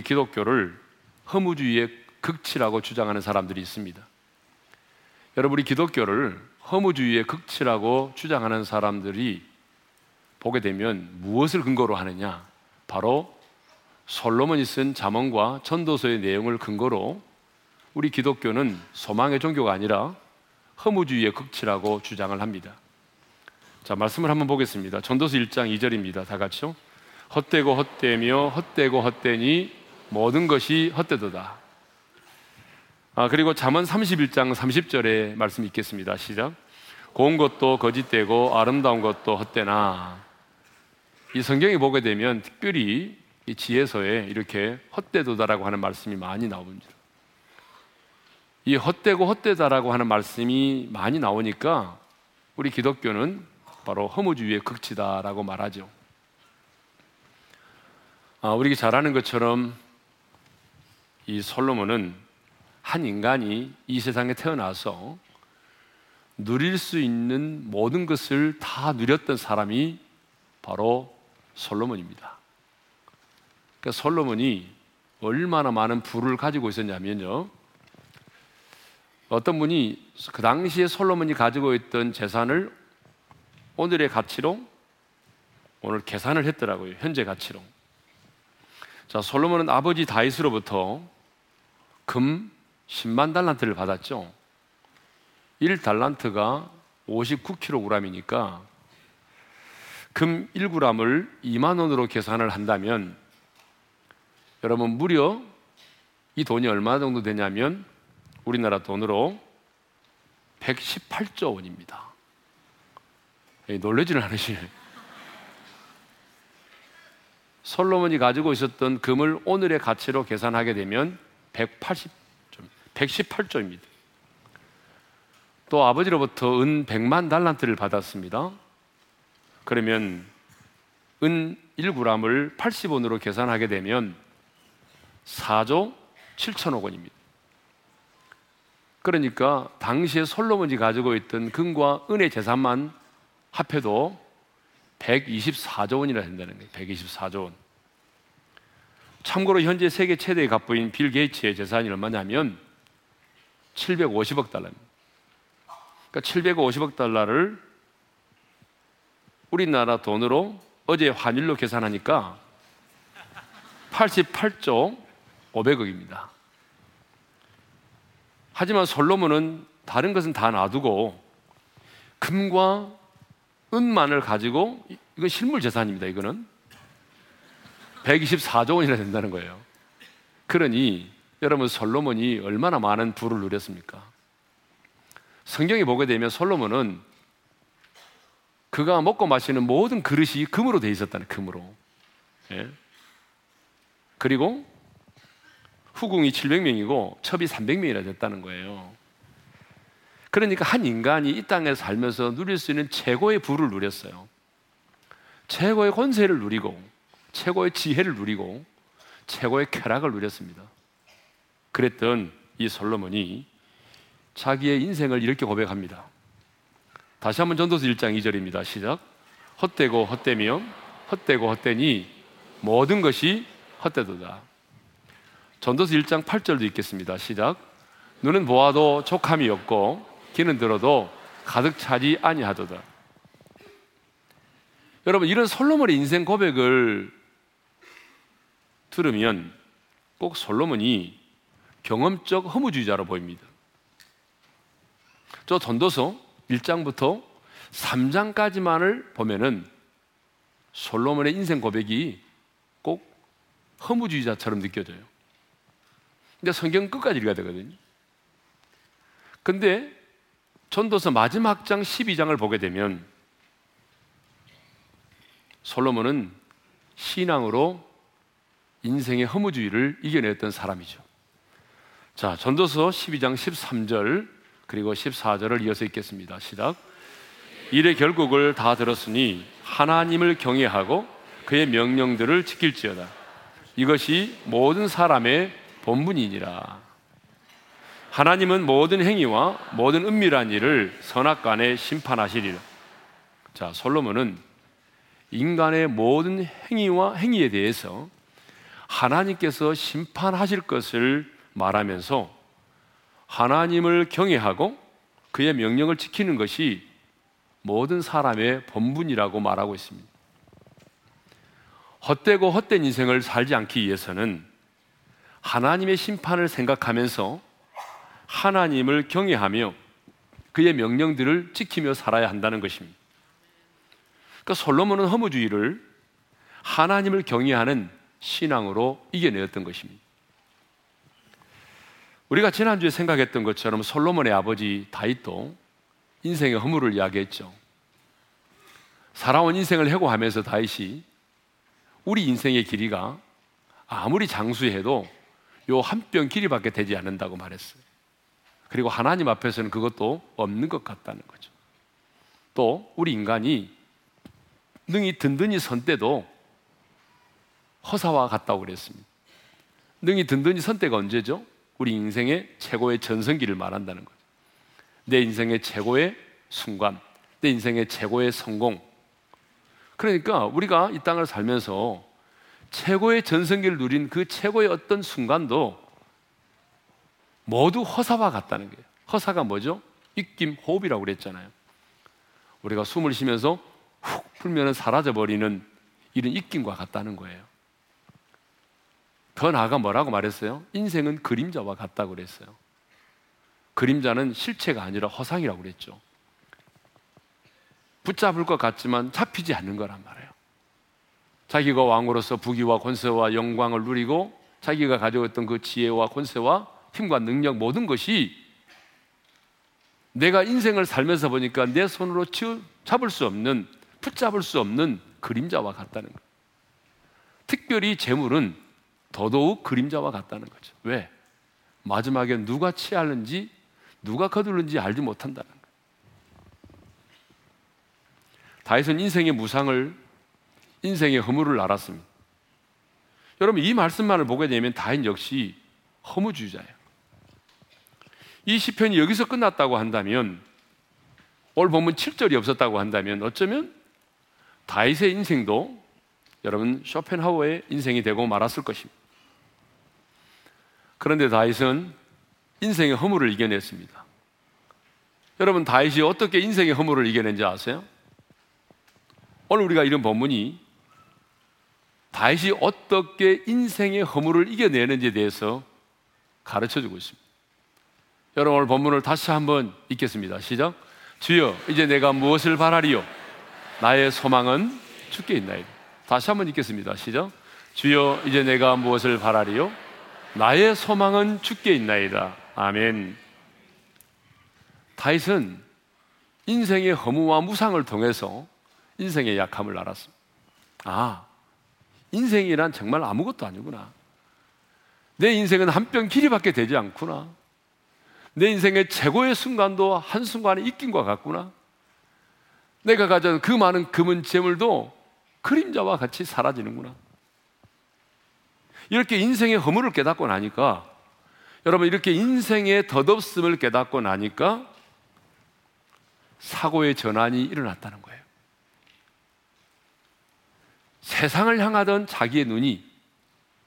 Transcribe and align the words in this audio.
우리 0.00 0.02
기독교를 0.02 0.74
허무주의의 1.30 1.90
극치라고 2.22 2.80
주장하는 2.80 3.20
사람들이 3.20 3.60
있습니다. 3.60 4.00
여러분, 5.36 5.56
우리 5.56 5.62
기독교를 5.62 6.40
허무주의의 6.72 7.24
극치라고 7.24 8.12
주장하는 8.14 8.64
사람들이 8.64 9.42
보게 10.38 10.60
되면 10.60 11.06
무엇을 11.20 11.60
근거로 11.60 11.96
하느냐? 11.96 12.46
바로 12.86 13.38
솔로몬이 14.06 14.64
쓴 14.64 14.94
잠언과 14.94 15.60
전도서의 15.64 16.20
내용을 16.20 16.56
근거로 16.56 17.20
우리 17.92 18.08
기독교는 18.08 18.78
소망의 18.94 19.38
종교가 19.38 19.70
아니라 19.70 20.16
허무주의의 20.82 21.32
극치라고 21.32 22.00
주장을 22.00 22.40
합니다. 22.40 22.72
자, 23.84 23.94
말씀을 23.96 24.30
한번 24.30 24.46
보겠습니다. 24.46 25.02
전도서 25.02 25.36
1장 25.36 25.68
2절입니다. 25.76 26.26
다 26.26 26.38
같이요. 26.38 26.74
헛되고 27.34 27.74
헛되며 27.74 28.48
헛되고 28.48 29.02
헛되니 29.02 29.79
모든 30.10 30.48
것이 30.48 30.92
헛되도다. 30.96 31.54
아, 33.14 33.28
그리고 33.28 33.54
잠언 33.54 33.84
31장 33.84 34.54
30절에 34.54 35.36
말씀 35.36 35.64
있겠습니다. 35.64 36.16
시작. 36.16 36.52
고운 37.12 37.36
것도 37.36 37.78
거짓되고 37.78 38.58
아름다운 38.58 39.00
것도 39.00 39.36
헛되나 39.36 40.20
이 41.34 41.42
성경에 41.42 41.78
보게 41.78 42.00
되면 42.00 42.42
특별히 42.42 43.18
이 43.46 43.54
지혜서에 43.54 44.26
이렇게 44.28 44.78
헛되도다라고 44.96 45.64
하는 45.64 45.80
말씀이 45.80 46.16
많이 46.16 46.48
나옵니다. 46.48 46.86
이 48.64 48.74
헛되고 48.76 49.26
헛되다라고 49.26 49.92
하는 49.92 50.06
말씀이 50.08 50.88
많이 50.90 51.18
나오니까 51.18 51.98
우리 52.56 52.70
기독교는 52.70 53.46
바로 53.84 54.08
허무주의의 54.08 54.60
극치다라고 54.60 55.42
말하죠. 55.44 55.88
아, 58.40 58.50
우리가 58.50 58.74
잘 58.74 58.94
아는 58.94 59.12
것처럼 59.12 59.74
이 61.26 61.42
솔로몬은 61.42 62.14
한 62.82 63.04
인간이 63.04 63.72
이 63.86 64.00
세상에 64.00 64.34
태어나서 64.34 65.18
누릴 66.36 66.78
수 66.78 66.98
있는 66.98 67.70
모든 67.70 68.06
것을 68.06 68.58
다 68.58 68.92
누렸던 68.92 69.36
사람이 69.36 69.98
바로 70.62 71.14
솔로몬입니다. 71.54 72.38
그러니까 73.80 74.02
솔로몬이 74.02 74.68
얼마나 75.20 75.70
많은 75.70 76.02
부를 76.02 76.36
가지고 76.36 76.68
있었냐면요. 76.68 77.48
어떤 79.28 79.58
분이 79.58 80.12
그 80.32 80.42
당시에 80.42 80.86
솔로몬이 80.86 81.34
가지고 81.34 81.74
있던 81.74 82.12
재산을 82.12 82.74
오늘의 83.76 84.08
가치로 84.08 84.60
오늘 85.82 86.00
계산을 86.00 86.44
했더라고요. 86.46 86.96
현재 86.98 87.24
가치로. 87.24 87.62
자, 89.10 89.20
솔로몬은 89.20 89.68
아버지 89.68 90.06
다윗으로부터 90.06 91.02
금 92.04 92.48
10만 92.86 93.34
달란트를 93.34 93.74
받았죠. 93.74 94.32
1달란트가 95.60 96.70
59kg이니까 97.08 98.60
금 100.12 100.48
1g을 100.54 101.28
2만 101.42 101.80
원으로 101.80 102.06
계산을 102.06 102.50
한다면 102.50 103.16
여러분 104.62 104.90
무려 104.90 105.42
이 106.36 106.44
돈이 106.44 106.68
얼마 106.68 107.00
정도 107.00 107.20
되냐면 107.20 107.84
우리나라 108.44 108.78
돈으로 108.84 109.40
118조 110.60 111.56
원입니다. 111.56 112.10
놀래지는 113.66 114.22
않으시네. 114.22 114.79
솔로몬이 117.70 118.18
가지고 118.18 118.52
있었던 118.52 119.00
금을 119.00 119.38
오늘의 119.44 119.78
가치로 119.78 120.24
계산하게 120.24 120.74
되면 120.74 121.16
180조, 121.52 122.10
118조입니다. 122.94 123.78
또 125.68 125.84
아버지로부터 125.84 126.62
은 126.62 126.84
100만 126.84 127.30
달란트를 127.30 127.76
받았습니다. 127.76 128.50
그러면 129.62 130.26
은 131.22 131.56
1g을 131.78 132.56
80원으로 132.56 133.20
계산하게 133.20 133.68
되면 133.68 134.16
4조 135.24 135.94
7천억 136.38 136.82
원입니다. 136.82 137.14
그러니까 139.02 139.68
당시에 139.78 140.24
솔로몬이 140.24 140.76
가지고 140.76 141.14
있던 141.14 141.52
금과 141.52 142.08
은의 142.10 142.30
재산만 142.30 142.92
합해도 143.52 144.18
124조 144.98 146.00
원이나 146.00 146.22
된다는 146.22 146.58
거예요. 146.58 146.70
124조 146.72 147.44
원. 147.44 147.59
참고로 149.22 149.60
현재 149.62 149.88
세계 149.88 150.16
최대의 150.16 150.48
갑부인 150.48 150.92
빌 150.92 151.10
게이츠의 151.10 151.54
재산이 151.54 151.88
얼마냐면 151.88 152.58
750억 153.74 154.50
달러입니다. 154.50 154.80
그러니까 156.10 156.20
750억 156.20 156.96
달러를 156.96 157.60
우리나라 159.50 159.98
돈으로 159.98 160.60
어제 160.86 161.08
환율로 161.08 161.56
계산하니까 161.56 162.38
88조 163.92 164.96
500억입니다. 165.52 166.28
하지만 168.52 168.86
솔로몬은 168.86 169.66
다른 169.84 170.12
것은 170.12 170.32
다 170.32 170.50
놔두고 170.50 171.20
금과 172.18 172.90
은만을 173.72 174.20
가지고 174.20 174.84
이건 175.16 175.28
실물 175.28 175.60
재산입니다. 175.60 176.06
이거는 176.06 176.46
124조 178.04 178.76
원이나 178.76 178.96
된다는 178.96 179.30
거예요. 179.30 179.60
그러니 180.46 181.10
여러분 181.42 181.68
솔로몬이 181.68 182.38
얼마나 182.38 182.78
많은 182.78 183.14
부를 183.14 183.38
누렸습니까? 183.38 184.04
성경에 185.44 185.84
보게 185.84 186.06
되면 186.06 186.30
솔로몬은 186.30 187.00
그가 188.70 189.00
먹고 189.02 189.26
마시는 189.26 189.64
모든 189.64 190.02
그릇이 190.02 190.44
금으로 190.44 190.80
되어 190.80 190.90
있었다는 190.90 191.26
금으로. 191.26 191.74
예? 192.52 192.68
그리고 194.18 194.64
후궁이 195.94 196.30
700명이고 196.30 197.22
첩이 197.22 197.46
300명이나 197.46 198.04
됐다는 198.04 198.42
거예요. 198.42 198.92
그러니까 200.30 200.64
한 200.64 200.86
인간이 200.86 201.30
이 201.30 201.42
땅에 201.42 201.74
살면서 201.74 202.34
누릴 202.34 202.58
수 202.58 202.70
있는 202.70 202.88
최고의 202.88 203.40
부를 203.40 203.68
누렸어요. 203.68 204.28
최고의 205.48 205.90
권세를 205.90 206.38
누리고, 206.38 206.80
최고의 207.32 207.72
지혜를 207.72 208.14
누리고, 208.14 208.64
최고의 209.26 209.70
쾌락을 209.70 210.12
누렸습니다. 210.12 210.62
그랬던 211.72 212.32
이 212.58 212.68
솔로몬이 212.68 213.46
자기의 214.34 214.82
인생을 214.82 215.22
이렇게 215.22 215.46
고백합니다. 215.46 216.04
다시 217.18 217.40
한번 217.40 217.56
전도서 217.56 217.86
1장 217.86 218.18
2절입니다. 218.18 218.64
시작. 218.64 218.98
헛되고 219.62 220.04
헛되며 220.06 220.62
헛되고 221.12 221.48
헛되니 221.50 222.08
모든 222.60 223.00
것이 223.00 223.46
헛되도다. 223.84 224.40
전도서 225.60 225.94
1장 225.96 226.24
8절도 226.24 226.62
있겠습니다. 226.62 227.18
시작. 227.18 227.56
눈은 228.22 228.46
보아도 228.46 229.04
족함이 229.04 229.48
없고 229.48 230.06
귀는 230.34 230.58
들어도 230.58 231.10
가득 231.44 231.78
차지 231.78 232.18
아니하도다. 232.22 232.82
여러분 235.06 235.28
이런 235.28 235.46
솔로몬의 235.46 235.96
인생 235.96 236.24
고백을 236.24 237.19
들으면 238.90 239.52
꼭 240.18 240.36
솔로몬이 240.36 241.18
경험적 241.82 242.54
허무주의자로 242.54 243.04
보입니다. 243.04 243.46
저 245.46 245.58
전도서 245.58 246.20
1장부터 246.50 247.22
3장까지만을 247.72 249.14
보면은 249.14 249.68
솔로몬의 250.72 251.32
인생 251.34 251.60
고백이 251.60 252.20
꼭 252.82 253.02
허무주의자처럼 253.88 254.60
느껴져요. 254.60 254.98
근데 256.40 256.52
성경 256.52 256.90
끝까지 256.90 257.18
읽어야 257.18 257.34
되거든요. 257.34 257.74
근데 259.42 259.92
전도서 260.70 261.10
마지막 261.10 261.64
장 261.64 261.82
12장을 261.82 262.38
보게 262.38 262.58
되면 262.58 263.04
솔로몬은 265.62 266.32
신앙으로 266.96 267.89
인생의 268.82 269.26
허무주의를 269.26 269.98
이겨냈던 270.02 270.50
사람이죠. 270.50 271.02
자, 272.14 272.36
전도서 272.36 272.90
12장 272.90 273.34
13절 273.34 274.28
그리고 274.66 274.92
14절을 274.94 275.62
이어서 275.62 275.84
읽겠습니다. 275.84 276.38
시작. 276.38 276.76
일의 277.72 277.94
결국을 277.94 278.54
다 278.54 278.74
들었으니 278.74 279.44
하나님을 279.62 280.38
경외하고 280.38 281.06
그의 281.44 281.66
명령들을 281.66 282.44
지킬지어다. 282.44 283.06
이것이 283.76 284.36
모든 284.44 284.88
사람의 284.88 285.52
본분이니라. 285.82 286.80
하나님은 288.10 288.66
모든 288.66 289.04
행위와 289.04 289.58
모든 289.72 290.04
은밀한 290.04 290.50
일을 290.50 290.96
선악간에 291.00 291.76
심판하시리라. 291.76 292.58
자, 293.54 293.72
솔로몬은 293.72 294.36
인간의 295.30 295.86
모든 295.86 296.44
행위와 296.70 297.14
행위에 297.14 297.50
대해서 297.50 298.08
하나님께서 298.90 299.72
심판하실 299.72 300.62
것을 300.62 301.32
말하면서 301.52 302.28
하나님을 303.26 304.08
경외하고 304.08 304.76
그의 305.30 305.54
명령을 305.54 305.96
지키는 305.96 306.34
것이 306.34 306.86
모든 307.62 308.02
사람의 308.02 308.66
본분이라고 308.66 309.38
말하고 309.38 309.76
있습니다. 309.76 310.08
헛되고 312.08 312.50
헛된 312.50 312.84
인생을 312.84 313.22
살지 313.22 313.54
않기 313.54 313.86
위해서는 313.86 314.44
하나님의 315.40 315.96
심판을 315.96 316.48
생각하면서 316.48 317.40
하나님을 318.26 319.06
경외하며 319.06 319.72
그의 320.50 320.74
명령들을 320.74 321.52
지키며 321.54 321.94
살아야 321.94 322.28
한다는 322.28 322.58
것입니다. 322.58 322.98
그러니까 324.42 324.54
솔로몬은 324.54 325.06
허무주의를 325.06 325.80
하나님을 326.62 327.22
경외하는 327.22 327.99
신앙으로 328.20 329.04
이겨내었던 329.12 329.64
것입니다. 329.64 330.00
우리가 332.28 332.50
지난주에 332.50 332.90
생각했던 332.90 333.42
것처럼 333.42 333.82
솔로몬의 333.82 334.32
아버지 334.32 334.86
다윗도 334.90 335.56
인생의 336.22 336.58
허물을 336.58 336.94
이야기했죠. 336.94 337.52
살아온 339.14 339.56
인생을 339.56 339.90
해고하면서 339.90 340.42
다윗이 340.42 341.02
우리 342.04 342.24
인생의 342.26 342.64
길이가 342.64 343.18
아무리 343.86 344.26
장수해도 344.28 345.08
요 345.68 345.80
한 345.80 346.02
뼘 346.10 346.28
길이밖에 346.28 346.70
되지 346.70 346.96
않는다고 346.96 347.36
말했어요. 347.36 347.82
그리고 348.68 348.88
하나님 348.88 349.28
앞에서는 349.28 349.70
그것도 349.70 350.22
없는 350.36 350.68
것 350.68 350.84
같다는 350.84 351.22
거죠. 351.26 351.50
또 352.54 352.92
우리 352.96 353.12
인간이 353.12 353.74
능이 354.86 355.18
든든히 355.18 355.58
선 355.58 355.84
때도 355.84 356.26
허사와 357.84 358.28
같다고 358.28 358.60
그랬습니다. 358.60 359.06
능이 360.02 360.26
든든히 360.26 360.60
선 360.60 360.78
때가 360.78 360.96
언제죠? 360.96 361.44
우리 361.78 361.92
인생의 361.92 362.56
최고의 362.58 362.98
전성기를 363.00 363.54
말한다는 363.54 364.04
거죠. 364.04 364.16
내 365.04 365.20
인생의 365.20 365.62
최고의 365.62 366.16
순간, 366.48 367.00
내 367.40 367.50
인생의 367.50 367.88
최고의 367.88 368.32
성공. 368.32 368.80
그러니까 369.96 370.46
우리가 370.46 370.90
이 370.90 370.98
땅을 371.00 371.26
살면서 371.26 372.04
최고의 372.70 373.22
전성기를 373.22 373.78
누린 373.78 374.08
그 374.08 374.26
최고의 374.26 374.68
어떤 374.68 375.02
순간도 375.02 375.78
모두 377.44 377.82
허사와 377.82 378.30
같다는 378.30 378.70
거예요. 378.70 378.84
허사가 379.12 379.42
뭐죠? 379.42 379.82
입김, 380.14 380.56
호흡이라고 380.66 381.00
그랬잖아요. 381.04 381.50
우리가 382.62 382.84
숨을 382.84 383.12
쉬면서 383.12 383.58
훅 384.02 384.34
풀면 384.34 384.72
사라져 384.74 385.12
버리는 385.12 385.64
이런 386.14 386.32
입김과 386.32 386.74
같다는 386.74 387.16
거예요. 387.16 387.49
더 389.40 389.50
나아가 389.50 389.78
뭐라고 389.78 390.10
말했어요? 390.10 390.62
인생은 390.74 391.22
그림자와 391.22 391.74
같다고 391.74 392.14
그랬어요. 392.14 392.54
그림자는 393.72 394.34
실체가 394.34 394.82
아니라 394.82 395.08
허상이라고 395.08 395.62
그랬죠. 395.62 395.98
붙잡을 398.04 398.44
것 398.44 398.58
같지만 398.58 399.12
잡히지 399.12 399.54
않는 399.54 399.76
거란 399.76 400.04
말이에요. 400.04 400.28
자기가 401.48 401.82
왕으로서 401.82 402.36
부귀와 402.36 402.80
권세와 402.80 403.32
영광을 403.32 403.84
누리고 403.84 404.38
자기가 404.60 404.98
가져왔던 404.98 405.46
그 405.46 405.62
지혜와 405.62 406.08
권세와 406.08 406.68
힘과 406.92 407.20
능력 407.20 407.56
모든 407.56 407.86
것이 407.86 408.36
내가 410.12 410.42
인생을 410.42 410.84
살면서 410.84 411.30
보니까 411.30 411.64
내 411.64 411.88
손으로 411.88 412.26
잡을 412.84 413.08
수 413.08 413.24
없는 413.24 413.66
붙잡을 414.02 414.42
수 414.42 414.60
없는 414.60 415.00
그림자와 415.20 415.72
같다는 415.72 416.10
거예요. 416.10 416.28
특별히 417.46 417.96
재물은 417.96 418.68
더더욱 419.12 419.62
그림자와 419.62 420.10
같다는 420.10 420.48
거죠. 420.48 420.74
왜? 420.82 421.08
마지막에 421.82 422.36
누가 422.44 422.72
취하는지 422.72 423.50
누가 424.02 424.28
거두는지 424.28 424.78
알지 424.78 425.00
못한다는. 425.00 425.50
다윗은 428.64 429.00
인생의 429.00 429.32
무상을 429.32 429.94
인생의 430.82 431.18
허물을 431.18 431.60
알았습니다. 431.60 432.06
여러분 433.40 433.62
이 433.62 433.74
말씀만을 433.74 434.26
보게 434.26 434.48
되면 434.48 434.72
다인 434.72 435.04
역시 435.04 435.54
허무주의자예요. 436.06 436.68
이 438.46 438.58
시편이 438.58 438.98
여기서 438.98 439.26
끝났다고 439.26 439.76
한다면 439.76 440.40
올 441.54 441.68
본문 441.68 441.94
7절이 441.94 442.34
없었다고 442.34 442.78
한다면 442.78 443.22
어쩌면 443.22 443.74
다윗의 444.66 445.12
인생도 445.12 445.82
여러분 446.44 446.82
쇼펜하우의 446.86 447.64
인생이 447.68 448.02
되고 448.02 448.26
말았을 448.26 448.62
것입니다. 448.62 448.99
그런데 451.00 451.30
다윗은 451.30 451.94
인생의 452.60 452.94
허물을 452.94 453.32
이겨냈습니다. 453.32 454.04
여러분 455.40 455.64
다윗이 455.64 456.02
어떻게 456.02 456.40
인생의 456.40 456.74
허물을 456.74 457.06
이겨낸지 457.06 457.42
아세요? 457.42 457.82
오늘 459.48 459.64
우리가 459.64 459.84
이런 459.84 460.02
본문이 460.02 460.60
다윗이 462.10 462.58
어떻게 462.60 463.42
인생의 463.46 464.02
허물을 464.02 464.52
이겨내는지에 464.52 465.12
대해서 465.12 465.62
가르쳐 466.44 466.82
주고 466.82 466.98
있습니다. 466.98 467.18
여러분 468.36 468.58
오늘 468.58 468.66
본문을 468.66 469.00
다시 469.00 469.30
한번 469.30 469.72
읽겠습니다. 469.88 470.40
시작. 470.40 470.74
주여 471.20 471.56
이제 471.68 471.86
내가 471.86 472.12
무엇을 472.12 472.58
바라리요? 472.58 473.02
나의 473.80 474.12
소망은 474.12 474.78
주께 475.08 475.36
있나이다. 475.38 475.66
다시 476.06 476.30
한번 476.30 476.46
읽겠습니다. 476.48 476.94
시작. 476.96 477.30
주여 477.72 478.20
이제 478.26 478.42
내가 478.42 478.76
무엇을 478.76 479.18
바라리요? 479.18 479.72
나의 480.34 480.76
소망은 480.76 481.42
주께 481.42 481.74
있나이다. 481.74 482.34
아멘. 482.54 483.16
다윗은 484.96 485.62
인생의 486.46 486.92
허무와 486.92 487.40
무상을 487.40 487.82
통해서 487.84 488.46
인생의 488.98 489.38
약함을 489.38 489.78
알았습니다. 489.78 490.20
아, 490.84 491.24
인생이란 492.12 492.72
정말 492.72 493.02
아무것도 493.04 493.46
아니구나. 493.46 493.90
내 495.16 495.32
인생은 495.32 495.68
한 495.68 495.90
뼘 495.90 496.08
길이밖에 496.08 496.52
되지 496.52 496.76
않구나. 496.76 497.28
내 498.34 498.50
인생의 498.50 498.88
최고의 498.88 499.34
순간도 499.34 499.98
한순간에 499.98 500.62
있긴과 500.62 501.02
같구나. 501.02 501.50
내가 502.82 503.06
가진 503.06 503.40
그 503.40 503.52
많은 503.52 503.90
금은 503.90 504.22
재물도 504.22 504.96
그림자와 505.42 505.98
같이 505.98 506.24
사라지는구나. 506.24 506.94
이렇게 508.90 509.18
인생의 509.18 509.56
허물을 509.56 509.92
깨닫고 509.92 510.26
나니까 510.26 510.88
여러분 511.64 511.86
이렇게 511.86 512.12
인생의 512.12 512.86
덧없음을 512.88 513.56
깨닫고 513.56 514.00
나니까 514.00 514.68
사고의 516.40 516.94
전환이 516.94 517.44
일어났다는 517.44 518.02
거예요. 518.02 518.20
세상을 521.02 521.58
향하던 521.58 522.06
자기의 522.06 522.46
눈이 522.46 522.84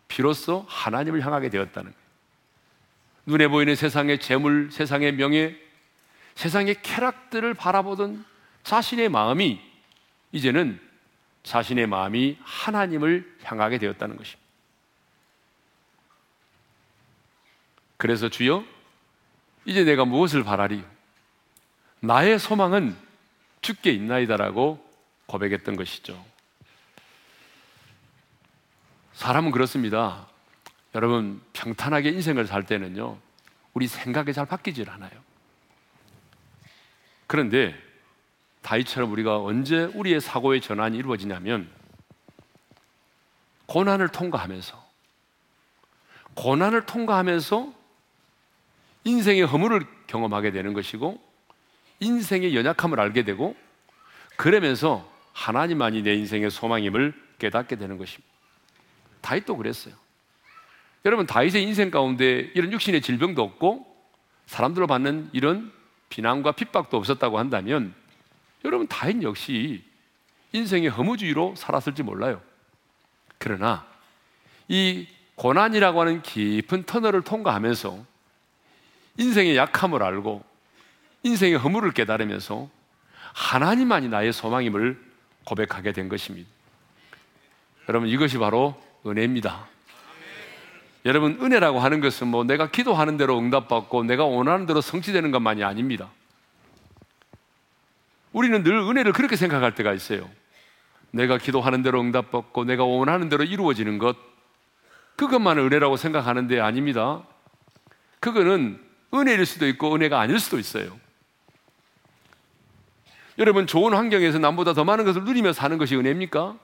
비로소 0.07 0.65
하나님을 0.67 1.25
향하게 1.25 1.49
되었다는 1.49 1.91
거예요. 1.91 2.03
눈에 3.25 3.47
보이는 3.47 3.75
세상의 3.75 4.19
재물, 4.19 4.69
세상의 4.71 5.13
명예, 5.13 5.57
세상의 6.35 6.81
쾌락들을 6.81 7.53
바라보던 7.53 8.25
자신의 8.63 9.09
마음이 9.09 9.61
이제는 10.31 10.79
자신의 11.43 11.87
마음이 11.87 12.37
하나님을 12.41 13.37
향하게 13.43 13.77
되었다는 13.77 14.17
것입니다. 14.17 14.42
그래서 18.03 18.27
주여, 18.27 18.65
이제 19.63 19.85
내가 19.85 20.03
무엇을 20.03 20.43
바라리? 20.43 20.83
나의 22.01 22.37
소망은 22.37 22.97
주께 23.61 23.93
있나이다라고 23.93 24.85
고백했던 25.25 25.77
것이죠. 25.77 26.21
사람은 29.13 29.51
그렇습니다. 29.51 30.27
여러분, 30.95 31.41
평탄하게 31.53 32.09
인생을 32.09 32.45
살 32.45 32.65
때는요, 32.65 33.17
우리 33.73 33.87
생각이 33.87 34.33
잘 34.33 34.47
바뀌질 34.47 34.89
않아요. 34.89 35.13
그런데 37.25 37.73
다이처럼 38.63 39.13
우리가 39.13 39.41
언제 39.41 39.85
우리의 39.85 40.19
사고의 40.19 40.59
전환이 40.59 40.97
이루어지냐면 40.97 41.71
고난을 43.67 44.09
통과하면서 44.09 44.91
고난을 46.33 46.85
통과하면서 46.85 47.82
인생의 49.03 49.43
허물을 49.43 49.85
경험하게 50.07 50.51
되는 50.51 50.73
것이고 50.73 51.21
인생의 51.99 52.55
연약함을 52.55 52.99
알게 52.99 53.23
되고 53.23 53.55
그러면서 54.35 55.09
하나님만이 55.33 56.03
내 56.03 56.13
인생의 56.15 56.51
소망임을 56.51 57.13
깨닫게 57.39 57.75
되는 57.75 57.97
것입니다. 57.97 58.31
다윗도 59.21 59.57
그랬어요. 59.57 59.95
여러분 61.05 61.25
다윗의 61.25 61.63
인생 61.63 61.91
가운데 61.91 62.51
이런 62.53 62.71
육신의 62.71 63.01
질병도 63.01 63.41
없고 63.41 63.85
사람들로 64.45 64.87
받는 64.87 65.29
이런 65.33 65.71
비난과 66.09 66.53
핍박도 66.53 66.95
없었다고 66.97 67.39
한다면 67.39 67.93
여러분 68.63 68.87
다윗 68.87 69.21
역시 69.23 69.83
인생의 70.53 70.89
허무주의로 70.89 71.55
살았을지 71.55 72.03
몰라요. 72.03 72.41
그러나 73.37 73.85
이 74.67 75.07
고난이라고 75.35 75.99
하는 75.99 76.21
깊은 76.21 76.83
터널을 76.83 77.23
통과하면서 77.23 78.12
인생의 79.17 79.55
약함을 79.55 80.03
알고 80.03 80.43
인생의 81.23 81.57
허물을 81.57 81.91
깨달으면서 81.91 82.69
하나님만이 83.33 84.09
나의 84.09 84.33
소망임을 84.33 84.99
고백하게 85.45 85.91
된 85.91 86.09
것입니다. 86.09 86.49
여러분 87.89 88.07
이것이 88.09 88.37
바로 88.37 88.81
은혜입니다. 89.05 89.67
여러분 91.05 91.37
은혜라고 91.41 91.79
하는 91.79 91.99
것은 91.99 92.27
뭐 92.27 92.43
내가 92.43 92.69
기도하는 92.71 93.17
대로 93.17 93.37
응답받고 93.37 94.03
내가 94.03 94.23
원하는 94.23 94.65
대로 94.65 94.79
성취되는 94.79 95.31
것만이 95.31 95.63
아닙니다. 95.63 96.09
우리는 98.31 98.63
늘 98.63 98.73
은혜를 98.73 99.11
그렇게 99.13 99.35
생각할 99.35 99.75
때가 99.75 99.93
있어요. 99.93 100.29
내가 101.11 101.37
기도하는 101.37 101.83
대로 101.83 102.01
응답받고 102.01 102.63
내가 102.63 102.83
원하는 102.85 103.29
대로 103.29 103.43
이루어지는 103.43 103.99
것 103.99 104.17
그것만 105.15 105.59
은혜라고 105.59 105.97
생각하는데 105.97 106.59
아닙니다. 106.59 107.21
그거는 108.19 108.82
은혜일 109.13 109.45
수도 109.45 109.67
있고 109.67 109.93
은혜가 109.93 110.19
아닐 110.19 110.39
수도 110.39 110.59
있어요. 110.59 110.99
여러분 113.37 113.67
좋은 113.67 113.93
환경에서 113.93 114.39
남보다 114.39 114.73
더 114.73 114.83
많은 114.83 115.05
것을 115.05 115.23
누리며 115.23 115.53
사는 115.53 115.77
것이 115.77 115.95
은혜입니까? 115.95 116.57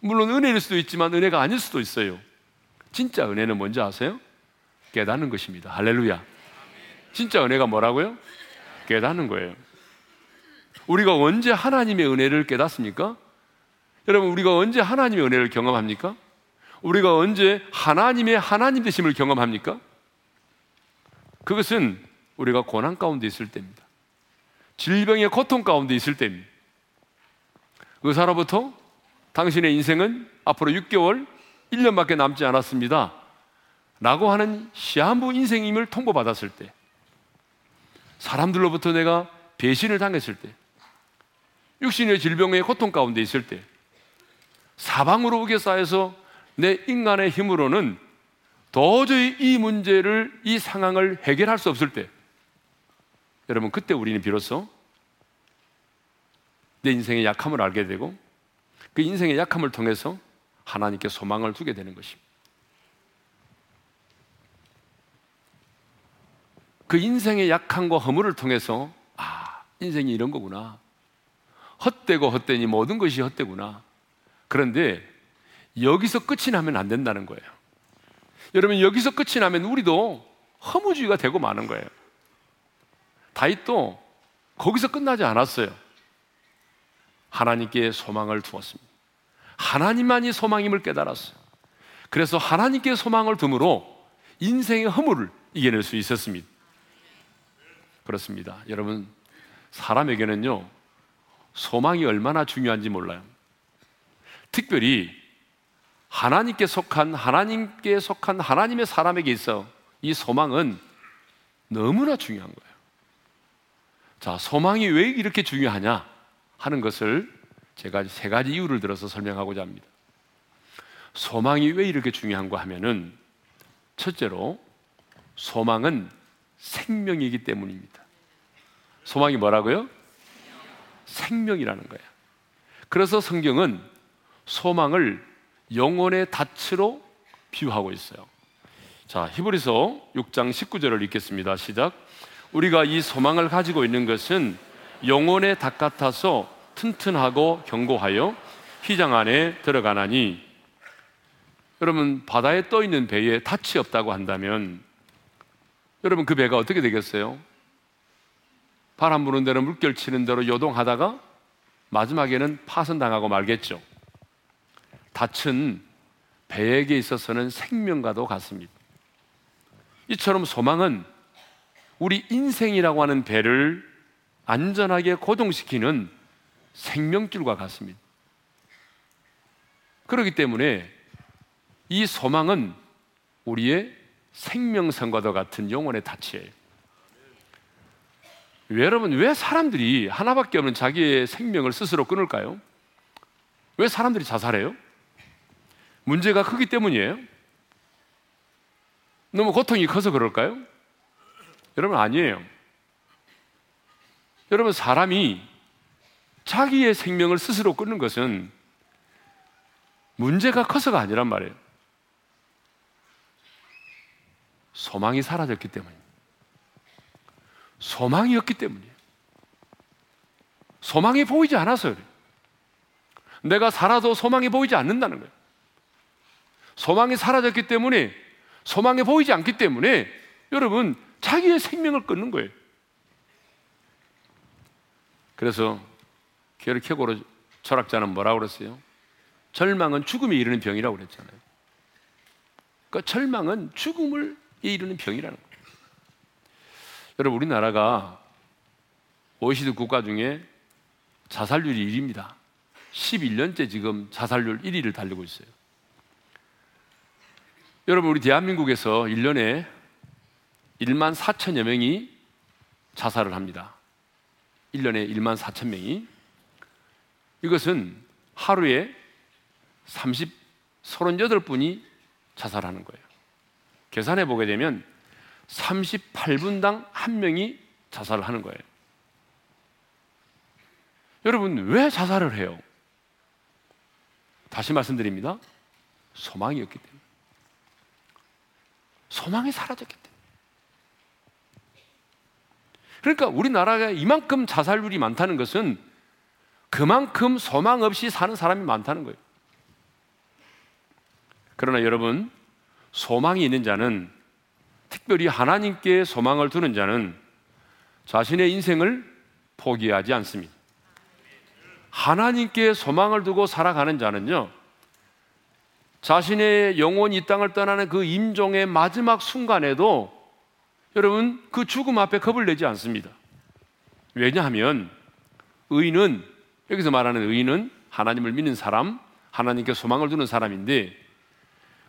물론 0.00 0.30
은혜일 0.30 0.60
수도 0.60 0.76
있지만 0.76 1.12
은혜가 1.14 1.40
아닐 1.40 1.58
수도 1.58 1.80
있어요. 1.80 2.18
진짜 2.92 3.28
은혜는 3.30 3.56
뭔지 3.56 3.80
아세요? 3.80 4.18
깨닫는 4.92 5.30
것입니다. 5.30 5.70
할렐루야. 5.70 6.22
진짜 7.12 7.44
은혜가 7.44 7.66
뭐라고요? 7.66 8.16
깨닫는 8.86 9.28
거예요. 9.28 9.54
우리가 10.86 11.14
언제 11.14 11.52
하나님의 11.52 12.10
은혜를 12.10 12.46
깨닫습니까? 12.46 13.16
여러분, 14.08 14.30
우리가 14.30 14.56
언제 14.56 14.80
하나님의 14.80 15.24
은혜를 15.24 15.50
경험합니까? 15.50 16.16
우리가 16.82 17.16
언제 17.16 17.64
하나님의 17.72 18.38
하나님 18.38 18.82
되심을 18.82 19.12
경험합니까? 19.12 19.78
그것은 21.50 22.00
우리가 22.36 22.62
고난 22.62 22.96
가운데 22.96 23.26
있을 23.26 23.50
때입니다. 23.50 23.82
질병의 24.76 25.30
고통 25.30 25.64
가운데 25.64 25.96
있을 25.96 26.16
때입니다. 26.16 26.48
의사로부터 28.04 28.72
당신의 29.32 29.74
인생은 29.74 30.30
앞으로 30.44 30.70
6개월, 30.70 31.26
1년밖에 31.72 32.14
남지 32.14 32.44
않았습니다. 32.44 33.12
라고 33.98 34.30
하는 34.30 34.70
시한부 34.74 35.32
인생임을 35.32 35.86
통보받았을 35.86 36.50
때, 36.50 36.72
사람들로부터 38.20 38.92
내가 38.92 39.28
배신을 39.58 39.98
당했을 39.98 40.36
때, 40.36 40.54
육신의 41.82 42.20
질병의 42.20 42.62
고통 42.62 42.92
가운데 42.92 43.20
있을 43.20 43.48
때, 43.48 43.60
사방으로 44.76 45.42
우겨 45.42 45.58
쌓여서 45.58 46.14
내 46.54 46.78
인간의 46.86 47.30
힘으로는 47.30 47.98
도저히 48.72 49.36
이 49.40 49.58
문제를, 49.58 50.40
이 50.44 50.58
상황을 50.58 51.18
해결할 51.24 51.58
수 51.58 51.70
없을 51.70 51.92
때, 51.92 52.08
여러분, 53.48 53.70
그때 53.70 53.94
우리는 53.94 54.20
비로소 54.20 54.68
내 56.82 56.92
인생의 56.92 57.24
약함을 57.24 57.60
알게 57.60 57.86
되고, 57.86 58.16
그 58.92 59.02
인생의 59.02 59.36
약함을 59.38 59.70
통해서 59.70 60.18
하나님께 60.64 61.08
소망을 61.08 61.52
두게 61.52 61.74
되는 61.74 61.94
것입니다. 61.94 62.28
그 66.86 66.96
인생의 66.96 67.50
약함과 67.50 67.98
허물을 67.98 68.34
통해서, 68.34 68.92
아, 69.16 69.62
인생이 69.80 70.12
이런 70.12 70.30
거구나. 70.30 70.78
헛되고 71.84 72.30
헛되니 72.30 72.66
모든 72.66 72.98
것이 72.98 73.20
헛되구나. 73.20 73.82
그런데 74.48 75.08
여기서 75.80 76.26
끝이 76.26 76.50
나면 76.52 76.76
안 76.76 76.88
된다는 76.88 77.26
거예요. 77.26 77.59
여러분, 78.54 78.80
여기서 78.80 79.12
끝이 79.12 79.40
나면 79.40 79.64
우리도 79.64 80.26
허무주의가 80.62 81.16
되고 81.16 81.38
마는 81.38 81.66
거예요. 81.66 81.84
다윗도 83.32 84.02
거기서 84.56 84.88
끝나지 84.88 85.24
않았어요. 85.24 85.74
하나님께 87.30 87.92
소망을 87.92 88.42
두었습니다. 88.42 88.90
하나님만이 89.56 90.32
소망임을 90.32 90.82
깨달았어요. 90.82 91.38
그래서 92.10 92.38
하나님께 92.38 92.96
소망을 92.96 93.36
둠으로 93.36 93.86
인생의 94.40 94.86
허물을 94.86 95.30
이겨낼 95.54 95.82
수 95.82 95.96
있었습니다. 95.96 96.46
그렇습니다. 98.04 98.58
여러분, 98.68 99.06
사람에게는요, 99.70 100.68
소망이 101.54 102.04
얼마나 102.04 102.44
중요한지 102.44 102.88
몰라요. 102.88 103.22
특별히 104.50 105.19
하나님께 106.10 106.66
속한, 106.66 107.14
하나님께 107.14 108.00
속한 108.00 108.40
하나님의 108.40 108.84
사람에게 108.84 109.30
있어 109.30 109.66
이 110.02 110.12
소망은 110.12 110.78
너무나 111.68 112.16
중요한 112.16 112.52
거예요. 112.52 112.74
자, 114.18 114.36
소망이 114.36 114.88
왜 114.88 115.08
이렇게 115.08 115.42
중요하냐 115.42 116.06
하는 116.58 116.80
것을 116.80 117.32
제가 117.76 118.04
세 118.04 118.28
가지 118.28 118.50
이유를 118.50 118.80
들어서 118.80 119.08
설명하고자 119.08 119.62
합니다. 119.62 119.86
소망이 121.14 121.70
왜 121.72 121.88
이렇게 121.88 122.10
중요한가 122.10 122.58
하면은 122.60 123.16
첫째로 123.96 124.62
소망은 125.36 126.10
생명이기 126.58 127.44
때문입니다. 127.44 128.02
소망이 129.04 129.36
뭐라고요? 129.36 129.88
생명이라는 131.06 131.88
거예요. 131.88 132.04
그래서 132.88 133.20
성경은 133.20 133.80
소망을 134.44 135.29
영혼의 135.74 136.26
닻으로 136.30 137.00
비유하고 137.50 137.92
있어요. 137.92 138.26
자, 139.06 139.28
히브리서 139.32 140.00
6장 140.14 140.50
19절을 140.50 141.02
읽겠습니다. 141.02 141.56
시작. 141.56 141.92
우리가 142.52 142.84
이 142.84 143.00
소망을 143.00 143.48
가지고 143.48 143.84
있는 143.84 144.06
것은 144.06 144.56
영혼의 145.06 145.58
닭 145.58 145.78
같아서 145.78 146.48
튼튼하고 146.74 147.62
견고하여 147.66 148.34
휘장 148.82 149.14
안에 149.14 149.60
들어가나니 149.62 150.40
여러분 151.80 152.24
바다에 152.26 152.68
떠 152.68 152.82
있는 152.82 153.06
배에 153.06 153.40
닻이 153.40 153.78
없다고 153.78 154.12
한다면 154.12 154.82
여러분 156.04 156.26
그 156.26 156.34
배가 156.34 156.56
어떻게 156.56 156.80
되겠어요? 156.80 157.38
바람 158.96 159.24
부는 159.24 159.44
대로 159.44 159.62
물결 159.62 159.94
치는 159.94 160.24
대로 160.24 160.46
요동하다가 160.46 161.18
마지막에는 161.88 162.58
파손당하고 162.66 163.28
말겠죠. 163.28 163.80
닻은 165.12 165.82
배에게 166.48 166.98
있어서는 166.98 167.50
생명과도 167.50 168.26
같습니다. 168.26 168.72
이처럼 170.08 170.44
소망은 170.44 171.04
우리 171.98 172.24
인생이라고 172.30 173.02
하는 173.02 173.24
배를 173.24 173.88
안전하게 174.46 175.14
고정시키는 175.14 176.10
생명줄과 176.74 177.56
같습니다. 177.56 177.98
그렇기 180.06 180.32
때문에 180.34 180.90
이 181.88 182.06
소망은 182.06 182.74
우리의 183.44 183.96
생명선과도 184.32 185.32
같은 185.32 185.70
영혼의 185.70 186.02
닻이에요. 186.02 186.50
여러분, 188.72 189.12
왜 189.12 189.34
사람들이 189.34 190.08
하나밖에 190.08 190.58
없는 190.58 190.74
자기의 190.74 191.26
생명을 191.26 191.72
스스로 191.72 192.04
끊을까요? 192.04 192.60
왜 193.76 193.88
사람들이 193.88 194.24
자살해요? 194.24 194.74
문제가 196.04 196.42
크기 196.42 196.66
때문이에요? 196.66 197.18
너무 199.30 199.52
고통이 199.52 199.86
커서 199.86 200.10
그럴까요? 200.10 200.56
여러분, 201.76 201.98
아니에요. 201.98 202.42
여러분, 204.50 204.72
사람이 204.72 205.40
자기의 206.44 206.94
생명을 206.94 207.38
스스로 207.38 207.74
끊는 207.74 207.98
것은 207.98 208.50
문제가 210.16 210.64
커서가 210.66 210.98
아니란 210.98 211.28
말이에요. 211.28 211.54
소망이 214.72 215.22
사라졌기 215.22 215.68
때문입니다. 215.68 216.04
소망이 217.78 218.36
없기 218.36 218.54
때문이에요. 218.54 218.92
소망이 220.80 221.24
보이지 221.24 221.56
않아서 221.56 221.90
그래요. 221.90 222.06
내가 223.42 223.70
살아도 223.70 224.14
소망이 224.14 224.48
보이지 224.48 224.74
않는다는 224.74 225.20
거예요. 225.20 225.39
소망이 226.80 227.14
사라졌기 227.14 227.66
때문에 227.66 228.10
소망이 228.64 229.02
보이지 229.02 229.34
않기 229.34 229.58
때문에 229.58 230.10
여러분 230.50 230.94
자기의 231.20 231.60
생명을 231.60 232.06
끊는 232.06 232.30
거예요. 232.30 232.48
그래서 235.36 235.78
게르케고르 236.56 237.20
철학자는 237.62 238.14
뭐라고 238.14 238.38
그랬어요? 238.38 238.78
절망은 239.52 240.06
죽음에 240.06 240.34
이르는 240.34 240.60
병이라고 240.60 240.96
그랬잖아요. 240.96 241.38
그러니까 242.88 243.12
절망은 243.12 243.72
죽음을 243.74 244.38
이르는 244.62 244.96
병이라는 244.96 245.36
거예요. 245.36 245.64
여러분 247.18 247.36
우리나라가 247.36 248.24
OECD 249.40 249.72
국가 249.72 250.00
중에 250.02 250.42
자살률이 251.28 251.86
1위입니다. 251.88 252.32
11년째 252.92 253.70
지금 253.70 254.08
자살률 254.10 254.62
1위를 254.62 254.94
달리고 254.94 255.22
있어요. 255.24 255.59
여러분 257.90 258.10
우리 258.12 258.20
대한민국에서 258.20 259.02
1년에 259.02 259.66
1만 260.80 261.12
4천여 261.12 261.64
명이 261.64 262.08
자살을 262.94 263.34
합니다. 263.34 263.74
1년에 264.72 265.12
1만 265.12 265.36
4천 265.36 265.66
명이 265.66 266.06
이것은 267.42 268.00
하루에 268.36 268.94
30 269.86 270.32
38분이 270.84 271.82
자살하는 272.36 272.84
거예요. 272.84 273.04
계산해 273.90 274.24
보게 274.26 274.46
되면 274.46 274.84
38분당 275.48 276.86
한 276.92 277.18
명이 277.18 277.58
자살을 277.90 278.22
하는 278.22 278.42
거예요. 278.42 278.58
여러분, 281.24 281.58
왜 281.66 281.90
자살을 281.90 282.36
해요? 282.36 282.56
다시 284.48 284.72
말씀드립니다. 284.72 285.40
소망이 286.14 286.62
없기 286.62 286.78
때문에. 286.78 286.99
소망이 289.10 289.52
사라졌기 289.52 289.94
때문에. 289.94 290.10
그러니까 293.02 293.26
우리나라가 293.26 293.90
이만큼 293.90 294.46
자살률이 294.46 294.98
많다는 294.98 295.36
것은 295.36 295.78
그만큼 296.70 297.36
소망 297.36 297.82
없이 297.82 298.08
사는 298.08 298.34
사람이 298.34 298.64
많다는 298.64 299.04
거예요. 299.04 299.16
그러나 301.56 301.82
여러분, 301.82 302.30
소망이 302.92 303.44
있는 303.44 303.62
자는 303.62 304.10
특별히 304.88 305.26
하나님께 305.26 306.04
소망을 306.04 306.48
두는 306.48 306.72
자는 306.72 307.14
자신의 308.06 308.52
인생을 308.52 309.04
포기하지 309.56 310.12
않습니다. 310.14 310.52
하나님께 311.90 312.74
소망을 312.74 313.24
두고 313.24 313.46
살아가는 313.46 313.98
자는요, 313.98 314.50
자신의 316.00 316.78
영혼이 316.78 317.16
이 317.16 317.26
땅을 317.26 317.52
떠나는 317.52 317.88
그 317.88 318.04
임종의 318.04 318.66
마지막 318.66 319.20
순간에도 319.20 320.12
여러분 320.96 321.42
그 321.50 321.64
죽음 321.66 321.98
앞에 321.98 322.18
겁을 322.18 322.46
내지 322.46 322.64
않습니다. 322.66 323.10
왜냐하면 324.14 324.90
의인은 325.68 326.24
여기서 326.70 326.90
말하는 326.90 327.28
의인은 327.28 327.70
하나님을 327.90 328.32
믿는 328.32 328.54
사람, 328.54 328.98
하나님께 329.30 329.74
소망을 329.74 330.08
두는 330.08 330.26
사람인데 330.26 330.96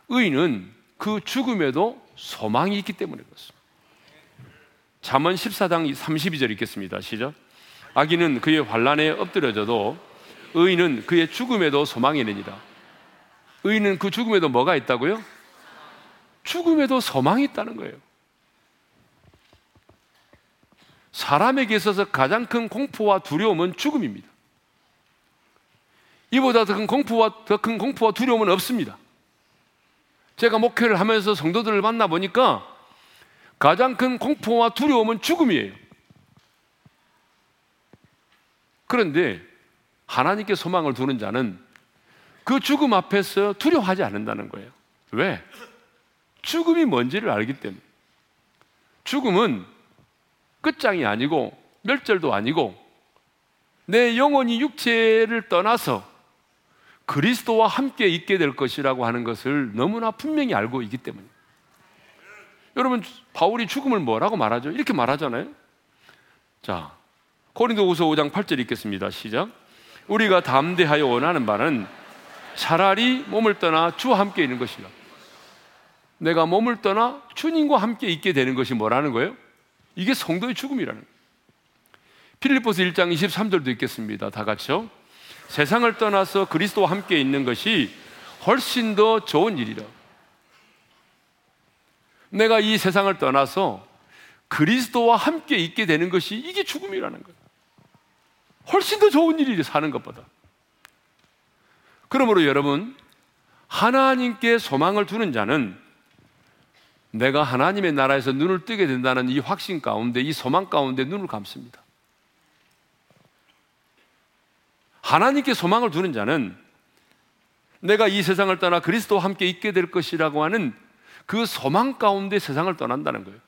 의인은 0.08 0.70
그 0.98 1.20
죽음에도 1.24 2.00
소망이 2.16 2.78
있기 2.78 2.92
때문에 2.92 3.22
그렇습니다. 3.22 3.62
잠언 5.00 5.34
14장 5.34 5.92
32절 5.92 6.50
읽겠습니다. 6.52 7.00
시작. 7.00 7.34
악인은 7.94 8.40
그의 8.40 8.62
환란에 8.62 9.10
엎드려져도 9.10 9.98
의인은 10.54 11.06
그의 11.06 11.28
죽음에도 11.30 11.84
소망이 11.84 12.20
있느니라. 12.20 12.71
의인은 13.64 13.98
그 13.98 14.10
죽음에도 14.10 14.48
뭐가 14.48 14.76
있다고요? 14.76 15.22
죽음에도 16.44 17.00
소망이 17.00 17.44
있다는 17.44 17.76
거예요. 17.76 17.94
사람에게 21.12 21.76
있어서 21.76 22.06
가장 22.06 22.46
큰 22.46 22.68
공포와 22.68 23.20
두려움은 23.20 23.76
죽음입니다. 23.76 24.26
이보다 26.30 26.64
더 26.64 26.74
큰 26.74 26.86
공포와 26.86 27.44
더 27.44 27.58
큰 27.58 27.76
공포와 27.78 28.12
두려움은 28.12 28.48
없습니다. 28.50 28.96
제가 30.36 30.58
목회를 30.58 30.98
하면서 30.98 31.34
성도들을 31.34 31.80
만나 31.82 32.06
보니까 32.06 32.66
가장 33.58 33.96
큰 33.96 34.18
공포와 34.18 34.70
두려움은 34.70 35.20
죽음이에요. 35.20 35.72
그런데 38.86 39.40
하나님께 40.06 40.54
소망을 40.54 40.94
두는 40.94 41.18
자는 41.18 41.61
그 42.44 42.60
죽음 42.60 42.92
앞에서 42.92 43.54
두려워하지 43.54 44.02
않는다는 44.02 44.48
거예요. 44.48 44.70
왜? 45.12 45.42
죽음이 46.42 46.84
뭔지를 46.84 47.30
알기 47.30 47.60
때문에. 47.60 47.80
죽음은 49.04 49.64
끝장이 50.60 51.04
아니고 51.04 51.56
멸절도 51.82 52.32
아니고 52.32 52.80
내 53.86 54.16
영혼이 54.16 54.60
육체를 54.60 55.48
떠나서 55.48 56.10
그리스도와 57.04 57.66
함께 57.66 58.06
있게 58.06 58.38
될 58.38 58.54
것이라고 58.54 59.04
하는 59.04 59.24
것을 59.24 59.72
너무나 59.74 60.10
분명히 60.10 60.54
알고 60.54 60.82
있기 60.82 60.98
때문에. 60.98 61.26
여러분, 62.76 63.02
바울이 63.34 63.66
죽음을 63.66 63.98
뭐라고 63.98 64.36
말하죠? 64.36 64.70
이렇게 64.70 64.92
말하잖아요. 64.92 65.48
자, 66.62 66.92
고린도후서 67.52 68.06
5장 68.06 68.30
8절 68.30 68.60
읽겠습니다. 68.60 69.10
시작. 69.10 69.50
우리가 70.08 70.42
담대하여 70.42 71.06
원하는 71.06 71.44
바는 71.44 71.86
차라리 72.56 73.24
몸을 73.28 73.58
떠나 73.58 73.96
주와 73.96 74.18
함께 74.18 74.42
있는 74.42 74.58
것이라. 74.58 74.88
내가 76.18 76.46
몸을 76.46 76.82
떠나 76.82 77.22
주님과 77.34 77.78
함께 77.78 78.08
있게 78.08 78.32
되는 78.32 78.54
것이 78.54 78.74
뭐라는 78.74 79.12
거예요? 79.12 79.36
이게 79.96 80.14
성도의 80.14 80.54
죽음이라는. 80.54 81.04
필리포스 82.40 82.82
1장 82.82 83.12
23절도 83.12 83.68
읽겠습니다. 83.68 84.30
다 84.30 84.44
같이요. 84.44 84.88
세상을 85.48 85.92
떠나서 85.98 86.46
그리스도와 86.46 86.90
함께 86.90 87.20
있는 87.20 87.44
것이 87.44 87.90
훨씬 88.46 88.96
더 88.96 89.24
좋은 89.24 89.58
일이라. 89.58 89.84
내가 92.30 92.60
이 92.60 92.78
세상을 92.78 93.16
떠나서 93.18 93.86
그리스도와 94.48 95.16
함께 95.16 95.56
있게 95.56 95.86
되는 95.86 96.08
것이 96.08 96.36
이게 96.36 96.64
죽음이라는 96.64 97.22
거예요. 97.22 97.38
훨씬 98.72 98.98
더 98.98 99.10
좋은 99.10 99.38
일이 99.38 99.62
사는 99.62 99.90
것보다. 99.90 100.22
그러므로 102.12 102.44
여러분, 102.44 102.94
하나님께 103.68 104.58
소망을 104.58 105.06
두는 105.06 105.32
자는 105.32 105.74
내가 107.10 107.42
하나님의 107.42 107.92
나라에서 107.92 108.32
눈을 108.32 108.66
뜨게 108.66 108.86
된다는 108.86 109.30
이 109.30 109.38
확신 109.38 109.80
가운데, 109.80 110.20
이 110.20 110.30
소망 110.34 110.68
가운데 110.68 111.04
눈을 111.06 111.26
감습니다. 111.26 111.80
하나님께 115.00 115.54
소망을 115.54 115.90
두는 115.90 116.12
자는 116.12 116.54
내가 117.80 118.08
이 118.08 118.22
세상을 118.22 118.58
떠나 118.58 118.80
그리스도와 118.80 119.24
함께 119.24 119.46
있게 119.46 119.72
될 119.72 119.90
것이라고 119.90 120.44
하는 120.44 120.74
그 121.24 121.46
소망 121.46 121.94
가운데 121.98 122.38
세상을 122.38 122.76
떠난다는 122.76 123.24
거예요. 123.24 123.40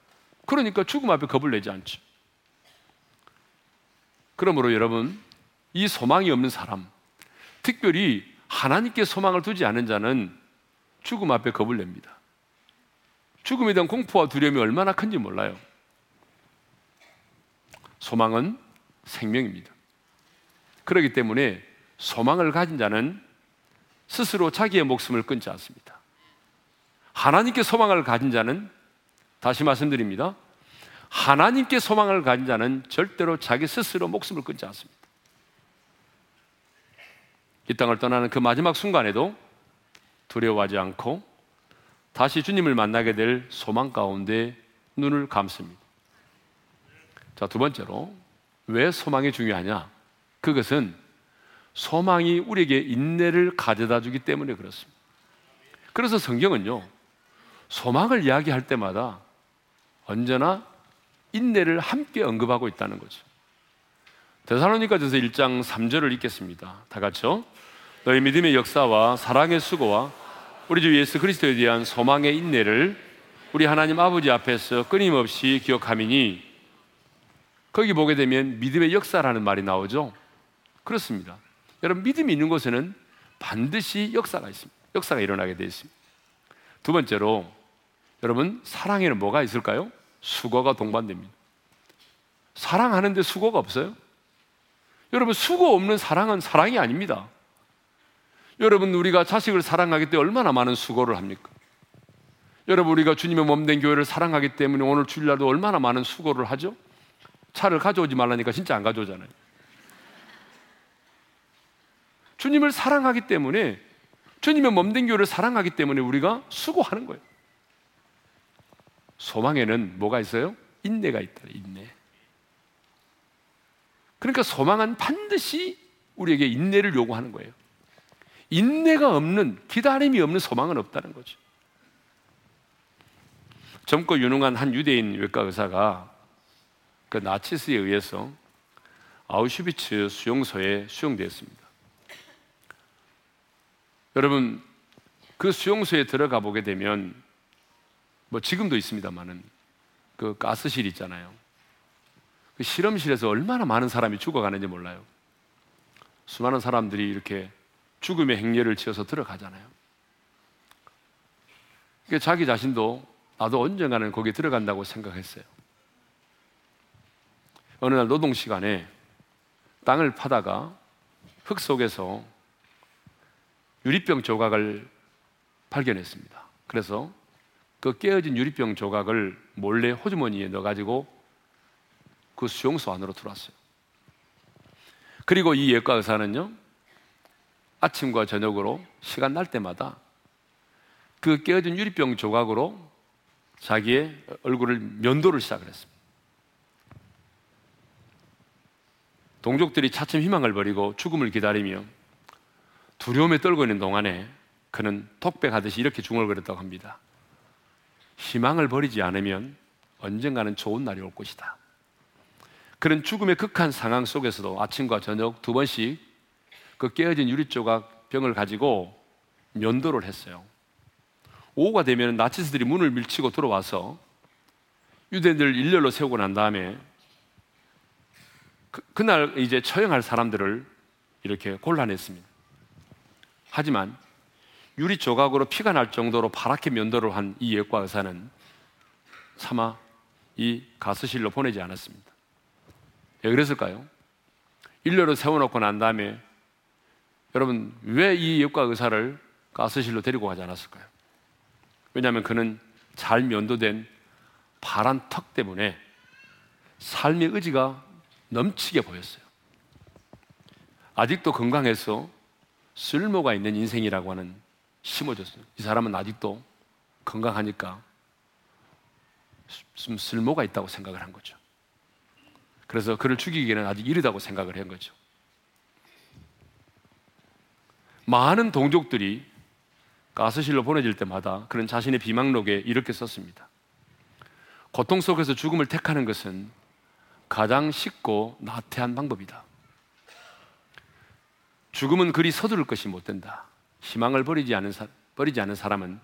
그러니까 0.46 0.85
죽음 0.85 1.11
앞에 1.11 1.27
겁을 1.27 1.50
내지 1.50 1.68
않죠. 1.68 2.00
그러므로 4.37 4.72
여러분, 4.72 5.20
이 5.74 5.87
소망이 5.87 6.31
없는 6.31 6.48
사람, 6.48 6.87
특별히 7.62 8.33
하나님께 8.54 9.04
소망을 9.04 9.42
두지 9.42 9.64
않은 9.64 9.86
자는 9.86 10.32
죽음 11.02 11.32
앞에 11.32 11.50
겁을 11.50 11.76
냅니다. 11.76 12.18
죽음에 13.42 13.74
대한 13.74 13.88
공포와 13.88 14.28
두려움이 14.28 14.58
얼마나 14.60 14.92
큰지 14.92 15.18
몰라요. 15.18 15.58
소망은 17.98 18.56
생명입니다. 19.04 19.72
그렇기 20.84 21.12
때문에 21.12 21.62
소망을 21.98 22.52
가진 22.52 22.78
자는 22.78 23.20
스스로 24.06 24.50
자기의 24.50 24.84
목숨을 24.84 25.24
끊지 25.24 25.50
않습니다. 25.50 25.98
하나님께 27.12 27.64
소망을 27.64 28.04
가진 28.04 28.30
자는 28.30 28.70
다시 29.40 29.64
말씀드립니다. 29.64 30.36
하나님께 31.08 31.80
소망을 31.80 32.22
가진 32.22 32.46
자는 32.46 32.84
절대로 32.88 33.36
자기 33.36 33.66
스스로 33.66 34.06
목숨을 34.06 34.42
끊지 34.42 34.64
않습니다. 34.66 35.03
이 37.68 37.74
땅을 37.74 37.98
떠나는 37.98 38.31
그 38.31 38.38
마지막 38.38 38.77
순간에도 38.77 39.35
두려워하지 40.29 40.77
않고 40.79 41.22
다시 42.12 42.42
주님을 42.42 42.74
만나게 42.74 43.14
될 43.14 43.46
소망 43.48 43.92
가운데 43.92 44.57
눈을 44.96 45.29
감습니다. 45.29 45.81
자, 47.37 47.46
두 47.46 47.59
번째로 47.59 48.14
왜 48.66 48.90
소망이 48.90 49.33
중요하냐? 49.33 49.88
그것은 50.40 50.94
소망이 51.74 52.38
우리에게 52.38 52.79
인내를 52.79 53.57
가져다 53.57 54.00
주기 54.00 54.20
때문에 54.20 54.55
그렇습니다. 54.55 54.94
그래서 55.92 56.18
성경은요, 56.18 56.83
소망을 57.68 58.24
이야기할 58.24 58.66
때마다 58.66 59.18
언제나 60.07 60.64
인내를 61.33 61.81
함께 61.81 62.22
언급하고 62.22 62.68
있다는 62.68 62.98
거죠. 62.98 63.20
데살로니가전서 64.46 65.16
1장 65.16 65.62
3절을 65.62 66.12
읽겠습니다. 66.12 66.85
다 66.88 67.00
같이요. 67.00 67.44
너희 68.04 68.20
믿음의 68.20 68.54
역사와 68.54 69.16
사랑의 69.16 69.60
수고와 69.60 70.12
우리 70.68 70.82
주 70.82 70.94
예수 70.94 71.18
그리스도에 71.18 71.54
대한 71.54 71.86
소망의 71.86 72.36
인내를 72.36 72.98
우리 73.54 73.64
하나님 73.64 73.98
아버지 73.98 74.30
앞에서 74.30 74.86
끊임없이 74.88 75.58
기억하미니 75.64 76.42
거기 77.72 77.94
보게 77.94 78.14
되면 78.14 78.60
믿음의 78.60 78.92
역사라는 78.92 79.42
말이 79.42 79.62
나오죠. 79.62 80.12
그렇습니다. 80.84 81.38
여러분 81.82 82.02
믿음이 82.02 82.30
있는 82.30 82.50
곳에는 82.50 82.94
반드시 83.38 84.10
역사가 84.12 84.50
있습니다. 84.50 84.78
역사가 84.96 85.22
일어나게 85.22 85.56
되어 85.56 85.66
있습니다. 85.66 85.98
두 86.82 86.92
번째로 86.92 87.50
여러분 88.22 88.60
사랑에는 88.64 89.18
뭐가 89.18 89.42
있을까요? 89.42 89.90
수고가 90.20 90.74
동반됩니다. 90.74 91.32
사랑하는데 92.54 93.22
수고가 93.22 93.58
없어요? 93.58 93.96
여러분 95.14 95.32
수고 95.32 95.74
없는 95.74 95.96
사랑은 95.96 96.40
사랑이 96.40 96.78
아닙니다. 96.78 97.28
여러분 98.60 98.94
우리가 98.94 99.24
자식을 99.24 99.62
사랑하기 99.62 100.06
때문에 100.06 100.28
얼마나 100.28 100.52
많은 100.52 100.74
수고를 100.74 101.16
합니까? 101.16 101.50
여러분 102.68 102.92
우리가 102.92 103.14
주님의 103.14 103.44
몸된 103.44 103.80
교회를 103.80 104.04
사랑하기 104.04 104.56
때문에 104.56 104.84
오늘 104.84 105.06
주일날도 105.06 105.46
얼마나 105.46 105.78
많은 105.78 106.04
수고를 106.04 106.44
하죠? 106.46 106.74
차를 107.52 107.78
가져오지 107.78 108.14
말라니까 108.14 108.52
진짜 108.52 108.74
안 108.74 108.82
가져오잖아요. 108.82 109.28
주님을 112.36 112.72
사랑하기 112.72 113.22
때문에 113.22 113.80
주님의 114.40 114.72
몸된 114.72 115.06
교회를 115.06 115.24
사랑하기 115.24 115.70
때문에 115.70 116.00
우리가 116.00 116.42
수고하는 116.48 117.06
거예요. 117.06 117.20
소망에는 119.18 119.98
뭐가 119.98 120.20
있어요? 120.20 120.54
인내가 120.82 121.20
있다. 121.20 121.42
인내. 121.48 121.88
그러니까 124.18 124.42
소망은 124.42 124.96
반드시 124.96 125.78
우리에게 126.16 126.46
인내를 126.46 126.94
요구하는 126.94 127.32
거예요. 127.32 127.52
인내가 128.54 129.16
없는 129.16 129.58
기다림이 129.66 130.20
없는 130.20 130.38
소망은 130.38 130.78
없다는 130.78 131.12
거죠. 131.12 131.36
젊고 133.86 134.20
유능한 134.20 134.54
한 134.54 134.72
유대인 134.72 135.18
외과 135.18 135.42
의사가 135.42 136.08
그 137.08 137.18
나치스에 137.18 137.74
의해서 137.74 138.30
아우슈비츠 139.26 140.08
수용소에 140.08 140.86
수용되었습니다. 140.88 141.64
여러분 144.14 144.62
그 145.36 145.50
수용소에 145.50 146.04
들어가 146.04 146.38
보게 146.38 146.62
되면 146.62 147.12
뭐 148.28 148.40
지금도 148.40 148.76
있습니다만은 148.76 149.42
그 150.16 150.38
가스실 150.38 150.86
있잖아요. 150.86 151.34
그 152.56 152.62
실험실에서 152.62 153.28
얼마나 153.28 153.64
많은 153.64 153.88
사람이 153.88 154.20
죽어가는지 154.20 154.68
몰라요. 154.68 155.04
수많은 156.26 156.60
사람들이 156.60 157.10
이렇게 157.10 157.50
죽음의 158.04 158.36
행렬을 158.36 158.76
지어서 158.76 159.04
들어가잖아요. 159.04 159.66
자기 162.20 162.44
자신도 162.44 163.02
나도 163.38 163.62
언젠가는 163.62 164.12
거기에 164.12 164.32
들어간다고 164.32 164.84
생각했어요. 164.84 165.42
어느 167.80 167.94
날 167.94 168.06
노동 168.06 168.34
시간에 168.34 168.86
땅을 169.86 170.14
파다가 170.14 170.76
흙 171.44 171.60
속에서 171.60 172.22
유리병 173.86 174.22
조각을 174.22 174.86
발견했습니다. 175.70 176.44
그래서 176.66 177.10
그 177.80 177.96
깨어진 177.96 178.36
유리병 178.36 178.74
조각을 178.74 179.38
몰래 179.54 179.90
호주머니에 179.92 180.48
넣어가지고 180.48 181.06
그 182.34 182.48
수용소 182.48 182.92
안으로 182.92 183.14
들어왔어요. 183.14 183.54
그리고 185.24 185.54
이 185.54 185.72
예과 185.72 185.94
의사는요, 185.94 186.63
아침과 187.80 188.26
저녁으로 188.26 188.84
시간 189.00 189.34
날 189.34 189.46
때마다 189.46 189.96
그 191.20 191.42
깨어진 191.42 191.78
유리병 191.78 192.16
조각으로 192.16 192.78
자기의 193.58 194.16
얼굴을 194.42 194.78
면도를 194.78 195.40
시작을 195.40 195.66
했습니다. 195.66 195.94
동족들이 199.42 199.90
차츰 199.90 200.22
희망을 200.22 200.52
버리고 200.54 200.94
죽음을 200.96 201.30
기다리며 201.30 201.84
두려움에 202.98 203.38
떨고 203.38 203.64
있는 203.64 203.78
동안에 203.78 204.28
그는 204.70 205.08
독백하듯이 205.20 205.80
이렇게 205.80 206.02
중얼거렸다고 206.02 206.58
합니다. 206.58 206.98
희망을 208.16 208.68
버리지 208.68 209.02
않으면 209.02 209.56
언젠가는 209.98 210.56
좋은 210.56 210.84
날이 210.84 211.00
올 211.00 211.14
것이다. 211.14 211.56
그런 212.78 213.02
죽음의 213.02 213.37
극한 213.37 213.70
상황 213.70 214.04
속에서도 214.04 214.60
아침과 214.60 215.00
저녁 215.00 215.40
두 215.42 215.52
번씩 215.52 216.00
그 216.76 216.92
깨어진 216.92 217.28
유리 217.28 217.46
조각 217.48 218.08
병을 218.08 218.34
가지고 218.34 218.98
면도를 219.52 220.04
했어요. 220.04 220.44
오후가 221.54 221.84
되면 221.84 222.16
나치스들이 222.16 222.64
문을 222.64 222.90
밀치고 222.90 223.30
들어와서 223.30 223.98
유대인들 225.12 225.54
일렬로 225.54 225.90
세우고 225.90 226.16
난 226.16 226.34
다음에 226.34 226.76
그, 228.70 228.82
그날 228.92 229.38
이제 229.38 229.60
처형할 229.60 230.02
사람들을 230.02 230.66
이렇게 231.22 231.56
곤란했습니다. 231.56 232.26
하지만 233.50 233.96
유리 234.78 234.98
조각으로 234.98 235.44
피가 235.44 235.72
날 235.72 235.92
정도로 235.92 236.30
파랗게 236.30 236.70
면도를 236.70 237.14
한 237.14 237.37
이 237.38 237.56
예과 237.56 237.80
의사는 237.80 238.28
차마 239.37 239.76
이 240.37 240.64
가스실로 240.80 241.30
보내지 241.30 241.60
않았습니다. 241.60 242.10
왜 243.22 243.30
그랬을까요? 243.30 243.84
일렬로 244.82 245.14
세워놓고 245.14 245.60
난 245.60 245.78
다음에 245.78 246.20
여러분 247.34 247.74
왜 247.82 248.14
이 248.14 248.40
예과 248.42 248.62
의사를 248.62 249.18
가스실로 249.52 250.02
데리고 250.02 250.26
가지 250.26 250.42
않았을까요? 250.42 250.84
왜냐하면 251.94 252.22
그는 252.22 252.58
잘 252.96 253.22
면도된 253.22 253.86
파란 254.60 255.08
턱 255.08 255.34
때문에 255.34 255.76
삶의 256.78 257.28
의지가 257.28 257.84
넘치게 258.28 258.82
보였어요. 258.82 259.24
아직도 260.94 261.32
건강해서 261.32 262.08
쓸모가 262.74 263.34
있는 263.34 263.54
인생이라고 263.56 264.10
하는 264.10 264.34
심어졌어요. 264.82 265.44
이 265.58 265.62
사람은 265.62 265.94
아직도 265.94 266.42
건강하니까 267.04 267.82
좀 269.74 269.98
쓸모가 269.98 270.44
있다고 270.44 270.68
생각을 270.68 271.00
한 271.00 271.12
거죠. 271.12 271.36
그래서 272.66 272.96
그를 272.96 273.16
죽이기에는 273.16 273.66
아직 273.66 273.86
이르다고 273.86 274.18
생각을 274.18 274.58
한 274.58 274.68
거죠. 274.68 274.94
많은 278.06 278.52
동족들이 278.52 279.24
가스실로 280.14 280.62
보내질 280.62 280.94
때마다 280.94 281.46
그런 281.48 281.66
자신의 281.66 281.98
비망록에 281.98 282.62
이렇게 282.64 282.92
썼습니다. 282.92 283.48
고통 284.70 285.00
속에서 285.00 285.34
죽음을 285.34 285.66
택하는 285.66 286.04
것은 286.04 286.50
가장 287.28 287.70
쉽고 287.70 288.36
나태한 288.40 288.94
방법이다. 288.94 289.42
죽음은 291.72 292.12
그리 292.12 292.30
서두를 292.30 292.64
것이 292.64 292.88
못 292.88 293.04
된다. 293.04 293.44
희망을 293.80 294.24
버리지 294.24 294.54
않은, 294.54 294.72
사, 294.72 294.86
버리지 295.16 295.40
않은 295.40 295.54
사람은 295.54 295.98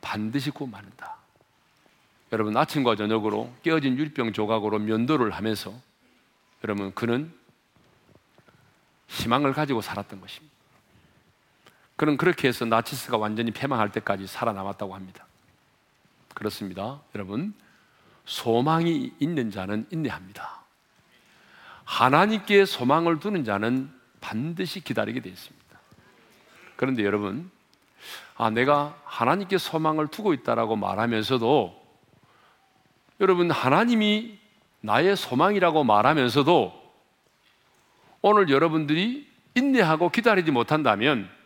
반드시 0.00 0.50
구원받는다. 0.50 1.16
여러분, 2.32 2.56
아침과 2.56 2.96
저녁으로 2.96 3.52
깨어진 3.62 3.96
유리병 3.96 4.34
조각으로 4.34 4.78
면도를 4.78 5.30
하면서 5.30 5.72
여러분, 6.62 6.92
그는 6.94 7.32
희망을 9.06 9.54
가지고 9.54 9.80
살았던 9.80 10.20
것입니다. 10.20 10.57
그는 11.98 12.16
그렇게 12.16 12.46
해서 12.46 12.64
나치스가 12.64 13.16
완전히 13.16 13.50
패망할 13.50 13.90
때까지 13.90 14.28
살아남았다고 14.28 14.94
합니다. 14.94 15.26
그렇습니다. 16.32 17.00
여러분, 17.16 17.52
소망이 18.24 19.12
있는 19.18 19.50
자는 19.50 19.84
인내합니다. 19.90 20.62
하나님께 21.84 22.66
소망을 22.66 23.18
두는 23.18 23.42
자는 23.42 23.90
반드시 24.20 24.78
기다리게 24.78 25.18
되어 25.18 25.32
있습니다. 25.32 25.78
그런데 26.76 27.04
여러분, 27.04 27.50
아, 28.36 28.48
내가 28.48 28.96
하나님께 29.04 29.58
소망을 29.58 30.06
두고 30.06 30.34
있다라고 30.34 30.76
말하면서도 30.76 31.84
여러분, 33.18 33.50
하나님이 33.50 34.38
나의 34.82 35.16
소망이라고 35.16 35.82
말하면서도 35.82 36.92
오늘 38.22 38.50
여러분들이 38.50 39.28
인내하고 39.56 40.10
기다리지 40.10 40.52
못한다면 40.52 41.36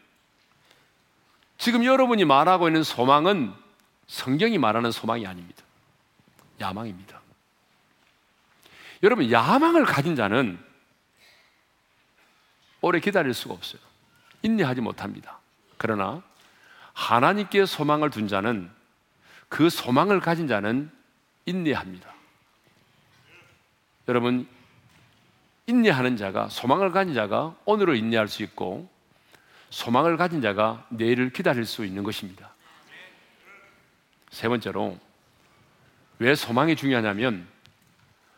지금 1.63 1.85
여러분이 1.85 2.25
말하고 2.25 2.67
있는 2.67 2.83
소망은 2.83 3.55
성경이 4.09 4.59
말하는 4.59 4.91
소망이 4.91 5.25
아닙니다. 5.29 5.63
야망입니다. 6.61 7.21
여러분, 9.05 9.31
야망을 9.31 9.85
가진 9.85 10.17
자는 10.17 10.59
오래 12.81 12.99
기다릴 12.99 13.33
수가 13.33 13.55
없어요. 13.55 13.81
인내하지 14.43 14.81
못합니다. 14.81 15.39
그러나 15.79 16.21
하나님께 16.95 17.65
소망을 17.65 18.11
둔 18.11 18.27
자는 18.27 18.69
그 19.49 19.71
소망을 19.71 20.19
가진 20.19 20.49
자는 20.49 20.91
인내합니다. 21.47 22.13
여러분, 24.09 24.49
인내하는 25.69 26.17
자가, 26.17 26.49
소망을 26.49 26.91
가진 26.91 27.15
자가 27.15 27.55
오늘을 27.67 27.95
인내할 27.95 28.27
수 28.27 28.43
있고 28.43 28.91
소망을 29.73 30.19
가진 30.19 30.43
자가 30.43 30.85
내일을 30.91 31.31
기다릴 31.31 31.65
수 31.65 31.87
있는 31.87 32.05
것입니다. 32.05 32.51
세 34.31 34.47
번째로 34.47 34.99
왜 36.19 36.35
소망이 36.35 36.77
중요하냐면 36.77 37.47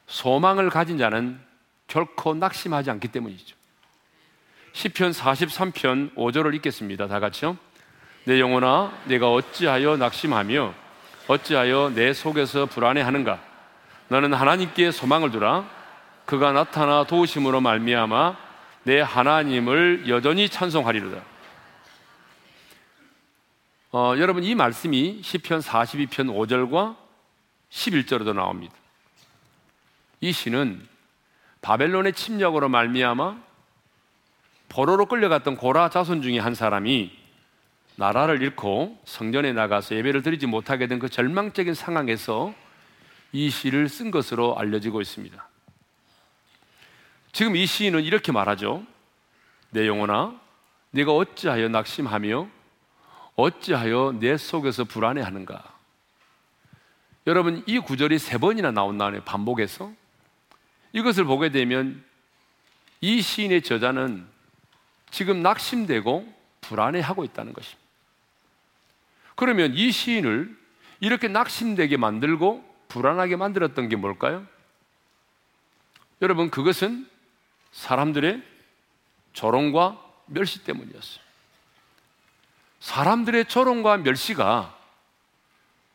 소망을 0.06 0.70
가진 0.70 0.96
자는 0.96 1.40
결코 1.88 2.34
낙심하지 2.34 2.90
않기 2.90 3.08
때문이죠. 3.08 3.56
시편 4.74 5.10
43편 5.10 6.14
5절을 6.14 6.54
읽겠습니다. 6.54 7.08
다 7.08 7.18
같이요. 7.18 7.58
내 8.24 8.38
영혼아 8.38 8.92
내가 9.06 9.32
어찌하여 9.32 9.96
낙심하며 9.96 10.72
어찌하여 11.26 11.92
내 11.96 12.12
속에서 12.12 12.66
불안해하는가? 12.66 13.42
너는 14.08 14.34
하나님께 14.34 14.92
소망을 14.92 15.32
두라. 15.32 15.68
그가 16.26 16.52
나타나 16.52 17.04
도우심으로 17.04 17.60
말미암아 17.60 18.43
내 18.84 19.00
하나님을 19.00 20.04
여전히 20.08 20.48
찬송하리로다. 20.48 21.22
어, 23.92 24.14
여러분 24.18 24.44
이 24.44 24.54
말씀이 24.54 25.20
시편 25.22 25.60
42편 25.60 26.34
5절과 26.34 26.96
11절에도 27.70 28.34
나옵니다. 28.34 28.74
이 30.20 30.32
시는 30.32 30.86
바벨론의 31.62 32.12
침략으로 32.12 32.68
말미암아 32.68 33.36
포로로 34.68 35.06
끌려갔던 35.06 35.56
고라 35.56 35.88
자손 35.88 36.20
중에 36.22 36.38
한 36.38 36.54
사람이 36.54 37.16
나라를 37.96 38.42
잃고 38.42 39.00
성전에 39.04 39.52
나가서 39.52 39.94
예배를 39.94 40.22
드리지 40.22 40.46
못하게 40.46 40.88
된 40.88 40.98
그 40.98 41.08
절망적인 41.08 41.74
상황에서 41.74 42.52
이 43.32 43.48
시를 43.50 43.88
쓴 43.88 44.10
것으로 44.10 44.58
알려지고 44.58 45.00
있습니다. 45.00 45.48
지금 47.34 47.56
이 47.56 47.66
시인은 47.66 48.04
이렇게 48.04 48.30
말하죠. 48.30 48.86
내 49.70 49.88
영혼아, 49.88 50.40
네가 50.92 51.12
어찌하여 51.12 51.68
낙심하며 51.68 52.48
어찌하여 53.34 54.18
내 54.20 54.36
속에서 54.36 54.84
불안해하는가? 54.84 55.74
여러분 57.26 57.64
이 57.66 57.80
구절이 57.80 58.20
세 58.20 58.38
번이나 58.38 58.70
나온다네요. 58.70 59.24
반복해서 59.24 59.92
이것을 60.92 61.24
보게 61.24 61.50
되면 61.50 62.04
이 63.00 63.20
시인의 63.20 63.62
저자는 63.62 64.24
지금 65.10 65.42
낙심되고 65.42 66.32
불안해하고 66.60 67.24
있다는 67.24 67.52
것입니다. 67.52 67.82
그러면 69.34 69.74
이 69.74 69.90
시인을 69.90 70.56
이렇게 71.00 71.26
낙심되게 71.26 71.96
만들고 71.96 72.64
불안하게 72.86 73.34
만들었던 73.34 73.88
게 73.88 73.96
뭘까요? 73.96 74.46
여러분 76.22 76.48
그것은 76.48 77.12
사람들의 77.74 78.40
조롱과 79.32 80.00
멸시 80.26 80.64
때문이었어요. 80.64 81.24
사람들의 82.80 83.46
조롱과 83.46 83.98
멸시가 83.98 84.74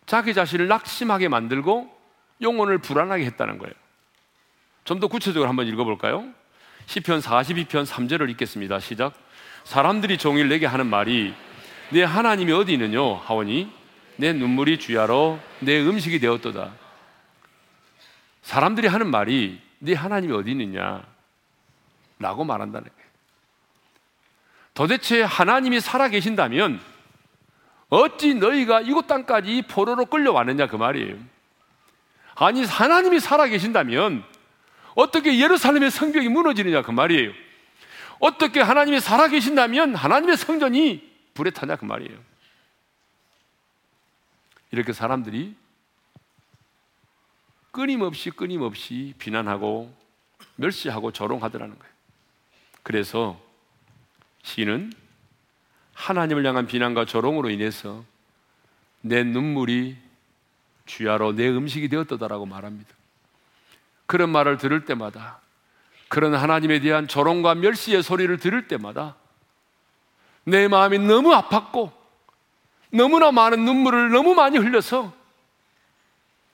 자기 0.06 0.34
자신을 0.34 0.68
낙심하게 0.68 1.30
만들고 1.30 1.98
영혼을 2.42 2.80
불안하게 2.80 3.26
했다는 3.26 3.58
거예요. 3.58 3.74
좀 4.84 5.00
더 5.00 5.08
구체적으로 5.08 5.48
한번 5.48 5.68
읽어볼까요? 5.68 6.28
시편 6.88 7.20
42편 7.20 7.86
3절을 7.86 8.30
읽겠습니다. 8.32 8.80
시작. 8.80 9.14
사람들이 9.64 10.18
종일 10.18 10.50
내게 10.50 10.66
하는 10.66 10.88
말이 10.88 11.34
내 11.92 12.04
하나님이 12.04 12.52
어디 12.52 12.74
있느뇨 12.74 13.14
하오니 13.14 13.72
내 14.18 14.34
눈물이 14.34 14.80
주야로 14.80 15.40
내 15.60 15.80
음식이 15.80 16.20
되었도다. 16.20 16.74
사람들이 18.42 18.88
하는 18.88 19.12
말이 19.12 19.62
네 19.78 19.94
하나님이 19.94 20.34
어디 20.34 20.52
있느냐 20.52 21.04
라고 22.20 22.44
말한다는. 22.44 22.90
도대체 24.74 25.24
하나님이 25.24 25.80
살아 25.80 26.10
계신다면 26.10 26.80
어찌 27.90 28.36
너희가 28.36 28.82
이곳 28.82 29.08
땅까지 29.08 29.64
포로로 29.64 30.06
끌려왔느냐 30.06 30.68
그 30.68 30.76
말이에요. 30.76 31.18
아니 32.36 32.64
하나님이 32.64 33.20
살아 33.20 33.48
계신다면 33.48 34.24
어떻게 34.96 35.40
예루살렘의 35.40 35.92
성벽이 35.92 36.30
무너지느냐 36.30 36.82
그 36.82 36.92
말이에요. 36.92 37.32
어떻게 38.20 38.62
하나님이 38.62 39.00
살아 39.00 39.28
계신다면 39.28 39.96
하나님의 39.96 40.38
성전이 40.38 41.10
불에 41.34 41.52
타냐 41.52 41.78
그 41.78 41.86
말이에요. 41.86 42.18
이렇게 44.72 44.94
사람들이 44.94 45.56
끊임없이 47.72 48.30
끊임없이 48.30 49.14
비난하고 49.18 49.94
멸시하고 50.58 51.12
조롱하더라는 51.12 51.78
거예요. 51.80 51.99
그래서 52.84 53.40
시는 54.44 54.92
하나님을 55.94 56.46
향한 56.46 56.66
비난과 56.66 57.06
조롱으로 57.06 57.50
인해서 57.50 58.04
내 59.02 59.24
눈물이 59.24 59.98
주야로 60.86 61.34
내 61.34 61.48
음식이 61.48 61.90
되었다라고 61.90 62.46
말합니다. 62.46 62.90
그런 64.06 64.30
말을 64.32 64.58
들을 64.58 64.86
때마다 64.86 65.40
그런 66.08 66.34
하나님에 66.34 66.80
대한 66.80 67.08
조롱과 67.08 67.56
멸시의 67.56 68.02
소리를 68.02 68.36
들을 68.38 68.68
때마다 68.68 69.16
내 70.44 70.68
마음이 70.68 70.98
너무 71.00 71.30
아팠고 71.30 71.92
너무나 72.92 73.32
많은 73.32 73.64
눈물을 73.66 74.10
너무 74.10 74.34
많이 74.34 74.58
흘려서 74.58 75.14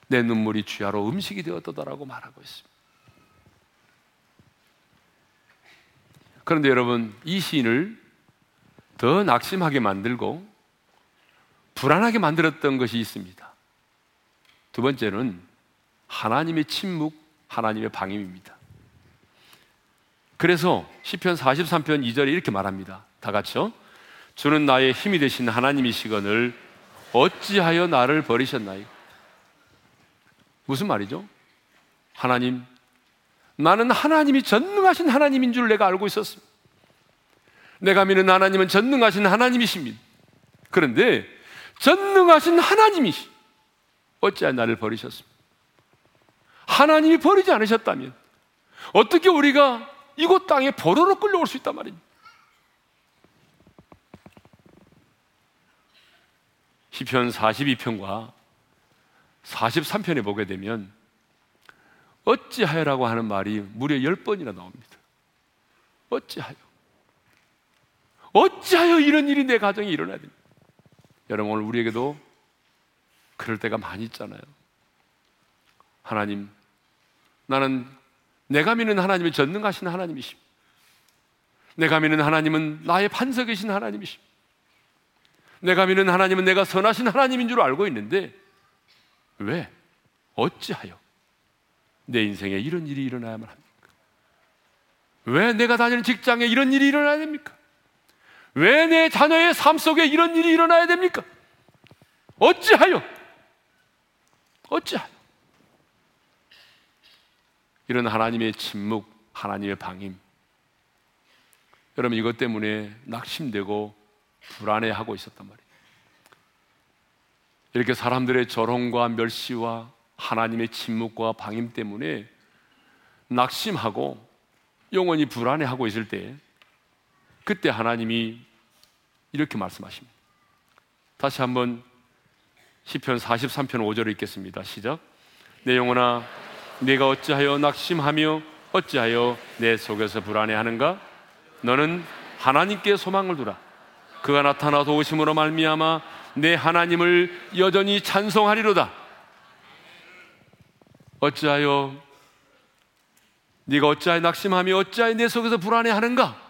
내 0.08 0.22
눈물이 0.22 0.64
주야로 0.64 1.08
음식이 1.08 1.42
되었다라고 1.42 2.04
말하고 2.04 2.40
있습니다. 2.40 2.75
그런데 6.46 6.68
여러분, 6.68 7.12
이 7.24 7.40
시인을 7.40 8.00
더 8.98 9.24
낙심하게 9.24 9.80
만들고 9.80 10.46
불안하게 11.74 12.20
만들었던 12.20 12.78
것이 12.78 13.00
있습니다. 13.00 13.52
두 14.70 14.80
번째는 14.80 15.40
하나님의 16.06 16.66
침묵, 16.66 17.20
하나님의 17.48 17.88
방임입니다. 17.88 18.54
그래서 20.36 20.88
시편 21.02 21.34
43편 21.34 22.04
2절에 22.04 22.28
이렇게 22.28 22.52
말합니다. 22.52 23.04
다 23.18 23.32
같이요. 23.32 23.72
주는 24.36 24.64
나의 24.66 24.92
힘이 24.92 25.18
되신 25.18 25.48
하나님이시거늘 25.48 26.56
어찌하여 27.12 27.88
나를 27.88 28.22
버리셨나요? 28.22 28.84
무슨 30.66 30.86
말이죠? 30.86 31.26
하나님, 32.14 32.64
나는 33.56 33.90
하나님이 33.90 34.42
전능하신 34.42 35.08
하나님인 35.08 35.52
줄 35.52 35.68
내가 35.68 35.86
알고 35.86 36.06
있었습니다. 36.06 36.46
내가 37.78 38.04
믿는 38.04 38.28
하나님은 38.28 38.68
전능하신 38.68 39.26
하나님이십니다. 39.26 39.98
그런데 40.70 41.26
전능하신 41.78 42.58
하나님이시 42.58 43.30
어찌하여 44.20 44.52
나를 44.52 44.76
버리셨습니까? 44.76 45.36
하나님이 46.66 47.18
버리지 47.18 47.52
않으셨다면 47.52 48.14
어떻게 48.92 49.28
우리가 49.28 49.90
이곳 50.16 50.46
땅에 50.46 50.70
포로로 50.70 51.16
끌려올 51.16 51.46
수 51.46 51.56
있단 51.58 51.74
말입니다. 51.74 52.04
시편 56.90 57.28
42편과 57.28 58.32
43편에 59.44 60.24
보게 60.24 60.46
되면 60.46 60.95
어찌하여라고 62.26 63.06
하는 63.06 63.24
말이 63.24 63.60
무려 63.60 63.96
10번이나 63.96 64.54
나옵니다. 64.54 64.96
어찌하여. 66.10 66.54
어찌하여 68.32 69.00
이런 69.00 69.28
일이 69.28 69.44
내 69.44 69.58
가정에 69.58 69.88
일어나야 69.88 70.18
됩니까? 70.18 70.36
여러분 71.30 71.52
오늘 71.52 71.64
우리에게도 71.64 72.18
그럴 73.36 73.58
때가 73.58 73.78
많이 73.78 74.04
있잖아요. 74.04 74.40
하나님, 76.02 76.50
나는 77.46 77.86
내가 78.48 78.74
믿는 78.74 78.98
하나님이 78.98 79.32
전능하신 79.32 79.88
하나님이십니다. 79.88 80.46
내가 81.76 82.00
믿는 82.00 82.20
하나님은 82.20 82.82
나의 82.84 83.08
판석이신 83.08 83.70
하나님이십니다. 83.70 84.26
내가 85.60 85.86
믿는 85.86 86.08
하나님은 86.08 86.44
내가 86.44 86.64
선하신 86.64 87.08
하나님인 87.08 87.48
줄 87.48 87.60
알고 87.60 87.86
있는데 87.86 88.34
왜? 89.38 89.70
어찌하여 90.34 91.05
내 92.06 92.22
인생에 92.22 92.56
이런 92.58 92.86
일이 92.86 93.04
일어나야만 93.04 93.48
합니까? 93.48 93.66
왜 95.26 95.52
내가 95.52 95.76
다니는 95.76 96.02
직장에 96.02 96.46
이런 96.46 96.72
일이 96.72 96.86
일어나야 96.88 97.18
됩니까? 97.18 97.54
왜 98.54 98.86
내 98.86 99.08
자녀의 99.10 99.52
삶 99.52 99.76
속에 99.76 100.06
이런 100.06 100.34
일이 100.34 100.50
일어나야 100.50 100.86
됩니까? 100.86 101.22
어찌하여? 102.38 103.02
어찌하여? 104.68 105.08
이런 107.88 108.06
하나님의 108.06 108.52
침묵, 108.54 109.06
하나님의 109.32 109.76
방임. 109.76 110.18
여러분 111.98 112.18
이것 112.18 112.36
때문에 112.36 112.94
낙심되고 113.04 113.94
불안해하고 114.40 115.14
있었단 115.14 115.46
말이에요. 115.46 115.66
이렇게 117.74 117.94
사람들의 117.94 118.48
조롱과 118.48 119.10
멸시와 119.10 119.92
하나님의 120.16 120.68
침묵과 120.68 121.32
방임 121.32 121.72
때문에 121.72 122.26
낙심하고 123.28 124.24
영원히 124.92 125.26
불안해하고 125.26 125.86
있을 125.86 126.08
때 126.08 126.34
그때 127.44 127.68
하나님이 127.68 128.38
이렇게 129.32 129.58
말씀하십니다. 129.58 130.14
다시 131.16 131.40
한번 131.40 131.82
시편 132.84 133.18
43편 133.18 133.70
5절을 133.70 134.10
읽겠습니다. 134.12 134.62
시작. 134.62 135.00
내 135.64 135.76
영혼아 135.76 136.24
내가 136.80 137.08
어찌하여 137.08 137.58
낙심하며 137.58 138.42
어찌하여 138.72 139.38
내 139.58 139.76
속에서 139.76 140.20
불안해하는가? 140.20 141.00
너는 141.62 142.04
하나님께 142.38 142.96
소망을 142.96 143.36
두라. 143.36 143.58
그가 144.22 144.42
나타나 144.42 144.84
도우심으로 144.84 145.34
말미암아 145.34 146.00
내 146.34 146.54
하나님을 146.54 147.32
여전히 147.56 148.00
찬송하리로다. 148.00 149.05
어찌하여 151.26 151.94
네가 153.64 153.88
어찌하여 153.88 154.20
낙심하며 154.20 154.76
어찌하여 154.76 155.14
내 155.14 155.28
속에서 155.28 155.56
불안해하는가? 155.56 156.40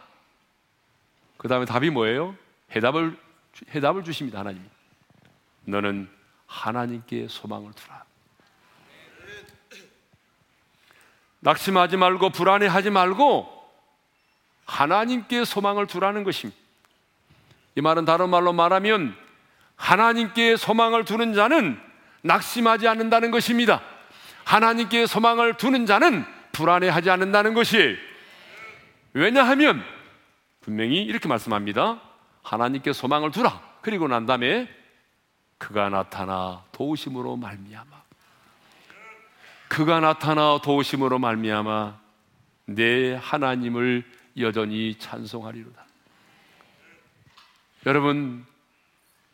그 1.37 1.49
다음에 1.49 1.65
답이 1.65 1.91
뭐예요? 1.91 2.37
해답을 2.75 3.17
해답을 3.75 4.05
주십니다 4.05 4.41
하나님. 4.41 4.63
너는 5.65 6.09
하나님께 6.47 7.27
소망을 7.29 7.73
두라. 7.73 8.05
낙심하지 11.41 11.97
말고 11.97 12.31
불안해하지 12.31 12.91
말고 12.91 13.57
하나님께 14.65 15.45
소망을 15.45 15.87
두라는 15.87 16.25
것입니다. 16.25 16.61
이 17.77 17.81
말은 17.81 18.05
다른 18.05 18.31
말로 18.31 18.53
말하면 18.53 19.17
하나님께 19.77 20.57
소망을 20.57 21.05
두는 21.05 21.35
자는 21.35 21.81
낙심하지 22.23 22.89
않는다는 22.89 23.31
것입니다. 23.31 23.81
하나님께 24.47 25.07
소망을 25.07 25.55
두는 25.55 25.87
자는 25.87 26.25
불안해하지 26.53 27.11
않는다는 27.11 27.53
것이 27.53 27.99
왜냐하면 29.13 29.85
분명히 30.61 31.03
이렇게 31.03 31.29
말씀합니다. 31.29 32.01
하나님께 32.45 32.93
소망을 32.93 33.33
두라. 33.33 33.61
그리고 33.83 34.07
난 34.07 34.25
다음에 34.25 34.69
그가 35.59 35.89
나타나 35.89 36.65
도우심으로 36.73 37.37
말미암아 37.37 38.03
그가 39.69 39.99
나타나 39.99 40.61
도우심으로 40.63 41.19
말미암아 41.19 41.99
내 42.67 43.15
하나님을 43.15 44.05
여전히 44.39 44.95
찬송하리로다. 44.97 45.85
여러분 47.87 48.47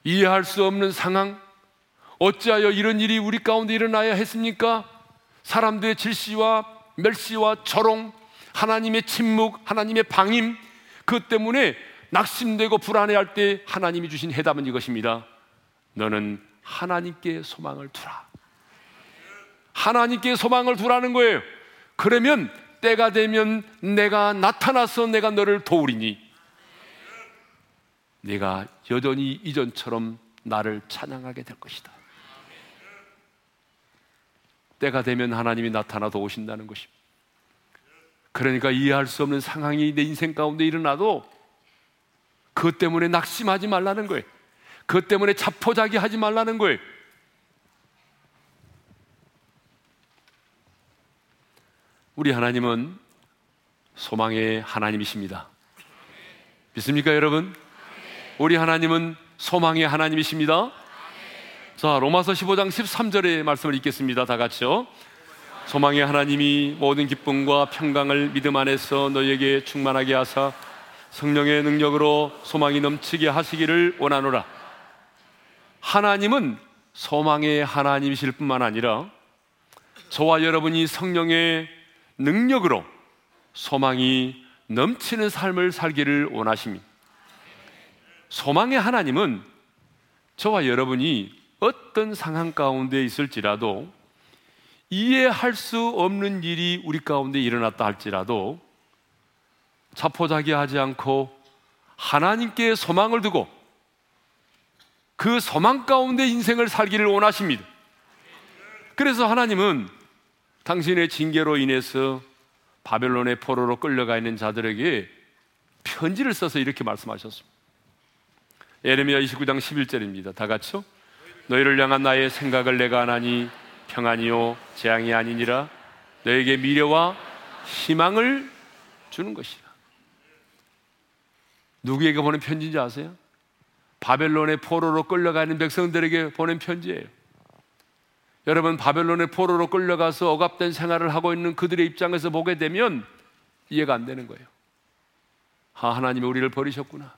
이해할 0.05 0.45
수 0.45 0.65
없는 0.65 0.91
상황 0.91 1.39
어찌하여 2.19 2.71
이런 2.71 3.01
일이 3.01 3.19
우리 3.19 3.39
가운데 3.39 3.75
일어나야 3.75 4.15
했습니까? 4.15 4.92
사람들의 5.43 5.97
질시와 5.97 6.65
멸시와 6.97 7.65
조롱, 7.65 8.13
하나님의 8.55 9.05
침묵, 9.05 9.61
하나님의 9.65 10.05
방임, 10.05 10.57
그 11.05 11.21
때문에 11.21 11.77
낙심되고 12.11 12.79
불안해할 12.79 13.35
때 13.35 13.63
하나님이 13.67 14.09
주신 14.09 14.33
해답은 14.33 14.67
이것입니다. 14.67 15.27
너는 15.95 16.43
하나님께 16.63 17.43
소망을 17.43 17.89
두라. 17.89 18.29
하나님께 19.73 20.37
소망을 20.37 20.77
두라는 20.77 21.13
거예요. 21.13 21.41
그러면 21.97 22.53
때가 22.83 23.11
되면 23.11 23.63
내가 23.81 24.33
나타나서 24.33 25.07
내가 25.07 25.31
너를 25.31 25.65
도우리니 25.65 26.19
내가 28.21 28.67
여전히 28.91 29.33
이전처럼 29.43 30.19
나를 30.43 30.83
찬양하게 30.89 31.45
될 31.45 31.59
것이다. 31.59 31.91
때가 34.83 35.03
되면 35.03 35.33
하나님이 35.33 35.71
나타나 35.71 36.11
도우신다는 36.11 36.67
것입니다. 36.67 37.01
그러니까 38.33 38.73
이해할 38.73 39.07
수 39.07 39.23
없는 39.23 39.39
상황이 39.39 39.95
내 39.95 40.03
인생 40.03 40.35
가운데 40.35 40.67
일어나도 40.67 41.25
그것 42.53 42.79
때문에 42.79 43.07
낙심하지 43.07 43.69
말라는 43.69 44.09
거예요. 44.09 44.25
그것 44.87 45.07
때문에 45.07 45.35
자포자기 45.35 45.99
하지 45.99 46.19
말라는 46.19 46.59
거예요. 46.59 46.79
우리 52.17 52.33
하나님은 52.33 52.99
소망의 53.95 54.63
하나님이십니다. 54.63 55.49
믿습니까, 56.75 57.15
여러분? 57.15 57.55
우리 58.39 58.57
하나님은 58.57 59.15
소망의 59.37 59.87
하나님이십니다. 59.87 60.73
자, 61.77 61.99
로마서 61.99 62.33
15장 62.33 62.69
13절의 62.69 63.43
말씀을 63.43 63.75
읽겠습니다. 63.77 64.25
다 64.25 64.37
같이요. 64.37 64.87
소망의 65.67 66.07
하나님이 66.07 66.77
모든 66.79 67.09
기쁨과 67.09 67.71
평강을 67.71 68.31
믿음 68.35 68.55
안에서 68.57 69.09
너희에게 69.09 69.65
충만하게 69.65 70.15
하사 70.15 70.53
성령의 71.11 71.65
능력으로 71.65 72.31
소망이 72.45 72.81
넘치게 72.81 73.29
하시기를 73.29 73.97
원하노라. 73.99 74.45
하나님은 75.81 76.57
소망의 76.93 77.65
하나님이실 77.65 78.33
뿐만 78.33 78.63
아니라 78.63 79.11
저와 80.11 80.45
여러분이 80.45 80.87
성령의 80.87 81.69
능력으로 82.19 82.85
소망이 83.55 84.37
넘치는 84.69 85.31
삶을 85.31 85.73
살기를 85.73 86.29
원하십니다. 86.33 86.85
소망의 88.29 88.81
하나님은 88.81 89.43
저와 90.37 90.67
여러분이 90.67 91.42
어떤 91.63 92.13
상황 92.17 92.51
가운데 92.51 93.05
있을지라도 93.05 93.89
이해할 94.91 95.55
수 95.55 95.79
없는 95.91 96.43
일이 96.43 96.83
우리 96.85 96.99
가운데 96.99 97.41
일어났다 97.41 97.85
할지라도 97.85 98.59
자포자기하지 99.95 100.81
않고 100.81 101.31
하나님께 101.95 102.75
소망을 102.75 103.21
두고 103.21 103.49
그 105.15 105.39
소망 105.39 105.87
가운데 105.87 106.27
인생을 106.27 106.69
살기를 106.69 107.07
원하십니다. 107.07 107.63
그래서 108.97 109.29
하나님은 109.29 109.89
당신의 110.65 111.11
징계로 111.11 111.59
인해서 111.59 112.21
바벨론의 112.83 113.39
포로로 113.39 113.77
끌려가 113.77 114.17
있는 114.17 114.37
자들에게 114.37 115.09
편지를 115.85 116.35
써서 116.35 116.59
이렇게 116.59 116.83
말씀하셨습니다. 116.83 117.49
예레미야 118.85 119.21
29장 119.21 119.61
11절입니다. 119.61 120.35
다 120.35 120.49
같이요. 120.49 120.85
너희를 121.47 121.81
향한 121.81 122.03
나의 122.03 122.31
생각을 122.31 122.79
내가 122.79 123.03
하나니 123.03 123.51
평안이요 123.89 124.57
재앙이 124.77 125.13
아니니라 125.13 125.69
너에게 126.25 126.57
미래와 126.57 127.17
희망을 127.67 128.51
주는 129.11 129.35
것이라. 129.35 129.63
누구에게 131.83 132.21
보낸 132.21 132.41
편지인지 132.41 132.79
아세요? 132.79 133.15
바벨론의 134.01 134.59
포로로 134.59 135.05
끌려가는 135.05 135.59
백성들에게 135.59 136.33
보낸 136.33 136.59
편지예요. 136.59 137.05
여러분 138.47 138.77
바벨론의 138.77 139.29
포로로 139.29 139.69
끌려가서 139.69 140.33
억압된 140.33 140.73
생활을 140.73 141.15
하고 141.15 141.33
있는 141.33 141.55
그들의 141.55 141.85
입장에서 141.87 142.31
보게 142.31 142.59
되면 142.59 143.05
이해가 143.71 143.95
안 143.95 144.07
되는 144.07 144.27
거예요. 144.27 144.45
아, 145.75 145.91
하나님이 145.91 146.27
우리를 146.27 146.49
버리셨구나. 146.49 147.15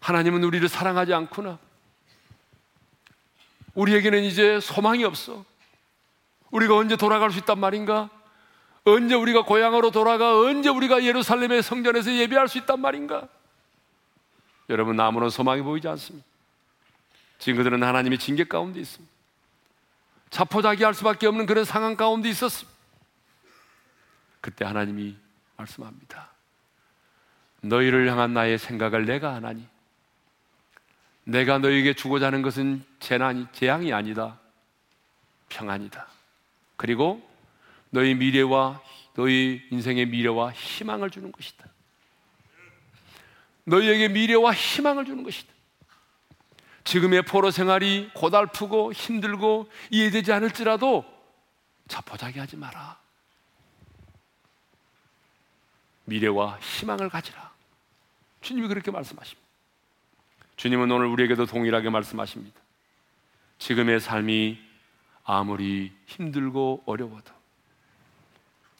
하나님은 0.00 0.44
우리를 0.44 0.66
사랑하지 0.68 1.12
않구나. 1.12 1.58
우리에게는 3.76 4.24
이제 4.24 4.58
소망이 4.58 5.04
없어. 5.04 5.44
우리가 6.50 6.76
언제 6.76 6.96
돌아갈 6.96 7.30
수 7.30 7.38
있단 7.38 7.58
말인가? 7.58 8.10
언제 8.84 9.14
우리가 9.14 9.42
고향으로 9.42 9.90
돌아가? 9.90 10.38
언제 10.38 10.68
우리가 10.68 11.04
예루살렘의 11.04 11.62
성전에서 11.62 12.12
예배할 12.12 12.48
수 12.48 12.58
있단 12.58 12.80
말인가? 12.80 13.28
여러분, 14.70 14.98
아무런 14.98 15.28
소망이 15.28 15.62
보이지 15.62 15.86
않습니다. 15.88 16.26
지금 17.38 17.58
그들은 17.58 17.82
하나님의 17.82 18.18
징계 18.18 18.44
가운데 18.44 18.80
있습니다. 18.80 19.14
자포자기 20.30 20.82
할 20.82 20.94
수밖에 20.94 21.26
없는 21.26 21.46
그런 21.46 21.64
상황 21.64 21.96
가운데 21.96 22.28
있었습니다. 22.30 22.74
그때 24.40 24.64
하나님이 24.64 25.16
말씀합니다. 25.56 26.30
너희를 27.60 28.10
향한 28.10 28.32
나의 28.32 28.58
생각을 28.58 29.04
내가 29.04 29.34
하나니 29.34 29.66
내가 31.28 31.58
너에게 31.58 31.92
주고자 31.92 32.26
하는 32.26 32.40
것은 32.40 32.84
재난이, 33.00 33.48
재앙이 33.52 33.92
아니다. 33.92 34.38
평안이다. 35.48 36.06
그리고 36.76 37.28
너희 37.90 38.14
미래와 38.14 38.80
너희 39.14 39.66
인생의 39.72 40.06
미래와 40.06 40.52
희망을 40.52 41.10
주는 41.10 41.32
것이다. 41.32 41.66
너희에게 43.64 44.08
미래와 44.08 44.54
희망을 44.54 45.04
주는 45.04 45.24
것이다. 45.24 45.52
지금의 46.84 47.22
포로 47.22 47.50
생활이 47.50 48.08
고달프고 48.14 48.92
힘들고 48.92 49.68
이해되지 49.90 50.32
않을지라도 50.32 51.04
자포자기 51.88 52.38
하지 52.38 52.56
마라. 52.56 53.00
미래와 56.04 56.60
희망을 56.60 57.08
가지라. 57.08 57.50
주님이 58.42 58.68
그렇게 58.68 58.92
말씀하십니다. 58.92 59.45
주님은 60.56 60.90
오늘 60.90 61.06
우리에게도 61.06 61.46
동일하게 61.46 61.90
말씀하십니다. 61.90 62.58
지금의 63.58 64.00
삶이 64.00 64.58
아무리 65.24 65.92
힘들고 66.06 66.84
어려워도 66.86 67.32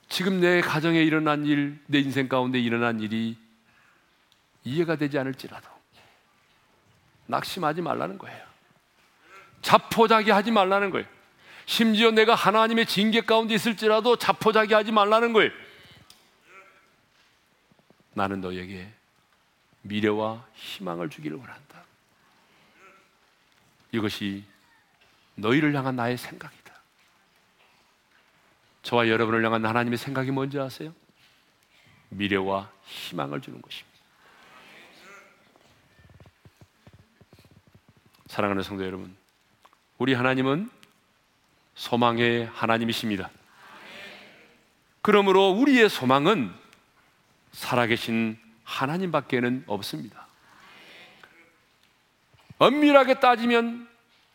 지금 0.09 0.41
내 0.41 0.61
가정에 0.61 1.03
일어난 1.03 1.45
일, 1.45 1.81
내 1.87 1.99
인생 1.99 2.29
가운데 2.29 2.59
일어난 2.59 3.01
일이 3.01 3.37
이해가 4.65 4.97
되지 4.97 5.19
않을지라도 5.19 5.69
낙심하지 7.27 7.83
말라는 7.83 8.19
거예요. 8.19 8.47
자포자기 9.63 10.31
하지 10.31 10.51
말라는 10.51 10.91
거예요. 10.91 11.07
심지어 11.67 12.13
내가 12.13 12.35
하나님의 12.35 12.87
징계 12.87 13.21
가운데 13.21 13.55
있을지라도 13.55 14.17
자포자기 14.17 14.75
하지 14.75 14.93
말라는 14.93 15.33
거예요. 15.33 15.51
나는 18.15 18.41
너에게 18.41 18.89
미래와 19.83 20.47
희망을 20.55 21.11
주기를 21.11 21.37
원한다. 21.37 21.66
이것이 23.93 24.45
너희를 25.37 25.75
향한 25.75 25.97
나의 25.97 26.17
생각이다. 26.17 26.75
저와 28.83 29.09
여러분을 29.09 29.45
향한 29.45 29.65
하나님의 29.65 29.99
생각이 29.99 30.31
뭔지 30.31 30.59
아세요? 30.59 30.95
미래와 32.11 32.71
희망을 32.85 33.41
주는 33.41 33.61
것입니다. 33.61 33.97
사랑하는 38.29 38.63
성도 38.63 38.85
여러분, 38.85 39.17
우리 39.99 40.15
하나님은 40.15 40.71
소망의 41.75 42.47
하나님이십니다. 42.47 43.31
그러므로 45.03 45.51
우리의 45.51 45.89
소망은 45.89 46.53
살아계신 47.53 48.39
하나님밖에는 48.65 49.65
없습니다. 49.67 50.26
엄밀하게 52.59 53.21
따지면 53.21 53.89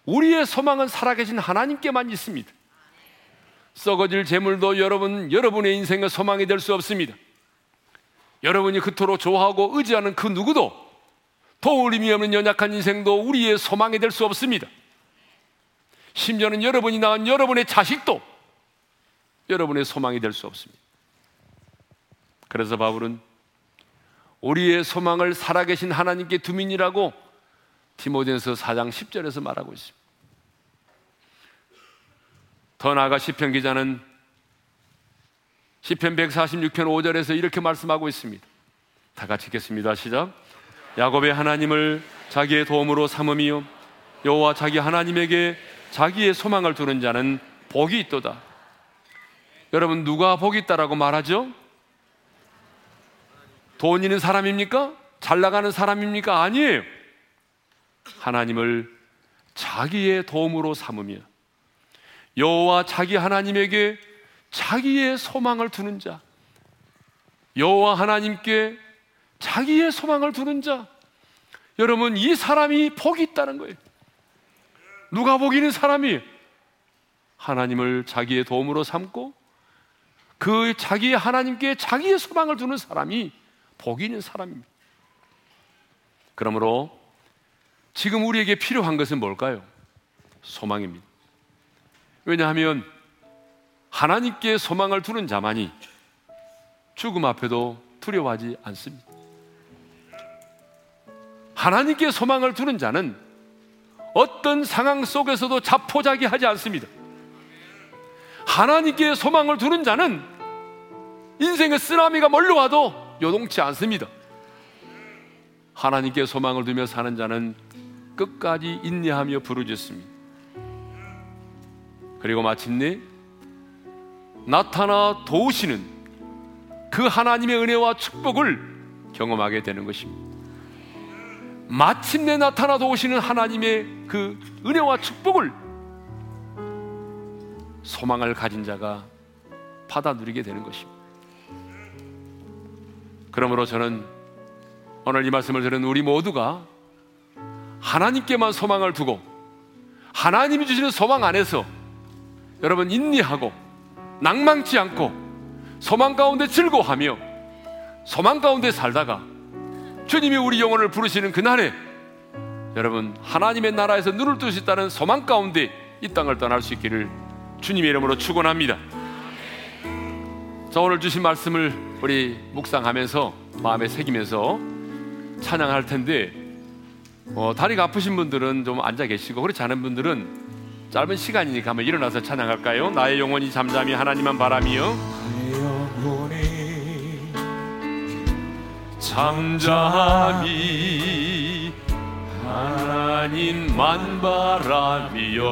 우리의 0.06 0.46
소망은 0.46 0.88
살아계신 0.88 1.40
하나님께만 1.40 2.10
있습니다. 2.10 2.52
썩어질 3.74 4.26
재물도 4.26 4.78
여러분, 4.80 5.32
여러분의 5.32 5.76
인생의 5.78 6.10
소망이 6.10 6.46
될 6.46 6.60
수 6.60 6.74
없습니다. 6.74 7.14
여러분이 8.44 8.80
그토록 8.80 9.20
좋아하고 9.20 9.72
의지하는 9.78 10.16
그 10.16 10.28
누구도 10.28 10.74
도울림이 11.62 12.12
없는 12.12 12.34
연약한 12.34 12.74
인생도 12.74 13.22
우리의 13.22 13.58
소망이 13.58 14.00
될 14.00 14.12
수 14.12 14.26
없습니다. 14.26 14.68
심지어는 16.14 16.64
여러분이 16.64 17.00
낳은 17.00 17.28
여러분의 17.28 17.66
자식도 17.66 18.22
여러분의 19.50 19.86
소망이 19.86 20.20
될 20.20 20.34
수 20.34 20.48
없습니다. 20.48 20.82
그래서 22.50 22.76
바울은 22.78 23.22
우리의 24.42 24.84
소망을 24.84 25.34
살아계신 25.36 25.92
하나님께 25.92 26.40
두민이라고 26.40 27.14
디모데서 27.98 28.54
4장 28.54 28.90
10절에서 28.90 29.42
말하고 29.42 29.74
있습니다. 29.74 30.00
더 32.78 32.94
나아가 32.94 33.20
시편 33.20 33.52
기자는 33.52 34.02
시편 35.82 36.16
146편 36.16 36.74
5절에서 36.74 37.38
이렇게 37.38 37.60
말씀하고 37.60 38.08
있습니다. 38.08 38.46
다 39.16 39.28
같이 39.28 39.48
읽겠습니다. 39.48 39.96
시작. 39.96 40.34
야곱의 40.98 41.34
하나님을 41.34 42.02
자기의 42.30 42.66
도움으로 42.66 43.08
삼음이요 43.08 43.64
여호와 44.26 44.54
자기 44.54 44.78
하나님에게 44.78 45.58
자기의 45.92 46.34
소망을 46.34 46.74
두는 46.74 47.02
자는 47.02 47.40
복이 47.70 48.00
있도다. 48.00 48.42
여러분 49.74 50.04
누가 50.04 50.36
복이 50.36 50.60
있다라고 50.60 50.96
말하죠? 50.96 51.50
돈 53.78 54.04
있는 54.04 54.20
사람입니까? 54.20 54.94
잘 55.20 55.40
나가는 55.42 55.72
사람입니까? 55.72 56.42
아니에요. 56.44 56.84
하나님을 58.20 58.90
자기의 59.54 60.26
도움으로 60.26 60.74
삼으며 60.74 61.18
여호와 62.38 62.86
자기 62.86 63.16
하나님에게 63.16 63.98
자기의 64.52 65.18
소망을 65.18 65.70
두는 65.70 66.00
자 66.00 66.22
여호와 67.58 67.96
하나님께 67.96 68.78
자기의 69.40 69.92
소망을 69.92 70.32
두는 70.32 70.62
자 70.62 70.88
여러분 71.80 72.16
이 72.16 72.36
사람이 72.36 72.92
복이 72.92 73.24
있다는 73.24 73.58
거예요. 73.58 73.76
누가 75.12 75.38
복 75.38 75.56
있는 75.56 75.72
사람이 75.72 76.22
하나님을 77.38 78.06
자기의 78.06 78.46
도움으로 78.46 78.84
삼고 78.84 79.34
그 80.38 80.74
자기의 80.78 81.18
하나님께 81.18 81.76
자기의 81.76 82.20
소망을 82.20 82.56
두는 82.56 82.78
사람이 82.78 83.32
복 83.78 84.02
있는 84.02 84.22
사람입니다. 84.22 84.68
그러므로 86.36 87.01
지금 87.94 88.26
우리에게 88.26 88.56
필요한 88.56 88.98
것은 88.98 89.20
뭘까요? 89.20 89.62
소망입니다. 90.42 91.06
왜냐하면 92.26 92.84
하나님께 93.90 94.58
소망을 94.58 95.02
두는 95.02 95.28
자만이 95.28 95.72
죽음 96.96 97.26
앞에도 97.26 97.82
두려워하지 98.00 98.58
않습니다. 98.64 99.06
하나님께 101.56 102.12
소망을 102.12 102.54
두는 102.54 102.78
자는 102.78 103.16
어떤 104.14 104.64
상황 104.64 105.06
속에서도 105.06 105.60
자포자기하지 105.60 106.46
않습니다. 106.48 106.88
하나님께 108.48 109.16
소망을 109.16 109.58
두는 109.58 109.84
자는 109.84 110.22
인생의 111.40 111.80
쓰나미가 111.80 112.30
몰려와도 112.30 113.18
요동치 113.22 113.62
않습니다. 113.62 114.08
하나님께 115.74 116.26
소망을 116.26 116.66
두며 116.66 116.86
사는 116.86 117.16
자는 117.16 117.56
끝까지 118.22 118.80
인내하며 118.84 119.40
부르짖습니다. 119.40 120.08
그리고 122.20 122.44
마침내 122.44 123.00
나타나 124.46 125.24
도우시는 125.26 125.82
그 126.92 127.08
하나님의 127.08 127.58
은혜와 127.58 127.96
축복을 127.96 128.60
경험하게 129.14 129.64
되는 129.64 129.86
것입니다. 129.86 130.22
마침내 131.68 132.38
나타나 132.38 132.78
도우시는 132.78 133.18
하나님의 133.18 133.88
그 134.08 134.38
은혜와 134.66 135.00
축복을 135.00 135.52
소망을 137.82 138.34
가진 138.34 138.64
자가 138.64 139.06
받아 139.88 140.14
누리게 140.14 140.44
되는 140.44 140.62
것입니다. 140.64 141.02
그러므로 143.32 143.66
저는 143.66 144.06
오늘 145.06 145.26
이 145.26 145.32
말씀을 145.32 145.62
들은 145.62 145.84
우리 145.84 146.02
모두가 146.02 146.71
하나님께만 147.82 148.52
소망을 148.52 148.94
두고 148.94 149.20
하나님이 150.14 150.66
주시는 150.66 150.92
소망 150.92 151.24
안에서 151.24 151.66
여러분 152.64 152.92
인내하고 152.92 153.52
낭망치 154.22 154.78
않고 154.78 155.12
소망 155.80 156.16
가운데 156.16 156.48
즐거워하며 156.48 157.18
소망 158.06 158.40
가운데 158.40 158.72
살다가 158.72 159.22
주님이 160.08 160.38
우리 160.38 160.60
영혼을 160.62 160.90
부르시는 160.92 161.32
그날에 161.32 161.74
여러분 162.76 163.16
하나님의 163.22 163.74
나라에서 163.74 164.12
눈을 164.12 164.38
뜰 164.38 164.52
수 164.52 164.60
있다는 164.60 164.90
소망 164.90 165.26
가운데 165.26 165.72
이 166.02 166.08
땅을 166.08 166.38
떠날 166.38 166.62
수 166.62 166.74
있기를 166.74 167.10
주님의 167.62 167.90
이름으로 167.90 168.18
축원합니다. 168.18 168.78
자 170.72 170.80
오늘 170.80 171.00
주신 171.00 171.22
말씀을 171.22 171.74
우리 172.02 172.38
묵상하면서 172.54 173.34
마음에 173.62 173.88
새기면서 173.88 174.60
찬양할 175.42 175.86
텐데 175.86 176.41
어, 177.36 177.54
다리가 177.56 177.84
아프신 177.86 178.16
분들은 178.16 178.66
좀 178.66 178.82
앉아 178.82 179.06
계시고 179.08 179.42
그렇지 179.42 179.64
않은 179.64 179.82
분들은 179.82 180.52
짧은 180.92 181.16
시간이니까 181.16 181.70
한번 181.72 181.86
일어나서 181.86 182.22
찬양할까요? 182.22 182.92
나의 182.92 183.20
영혼이 183.20 183.50
잠잠히 183.52 183.94
하나님만 183.94 184.38
바라미요. 184.38 185.22
잠잠히 190.42 191.72
하나님만 192.44 194.20
바라미요. 194.22 195.52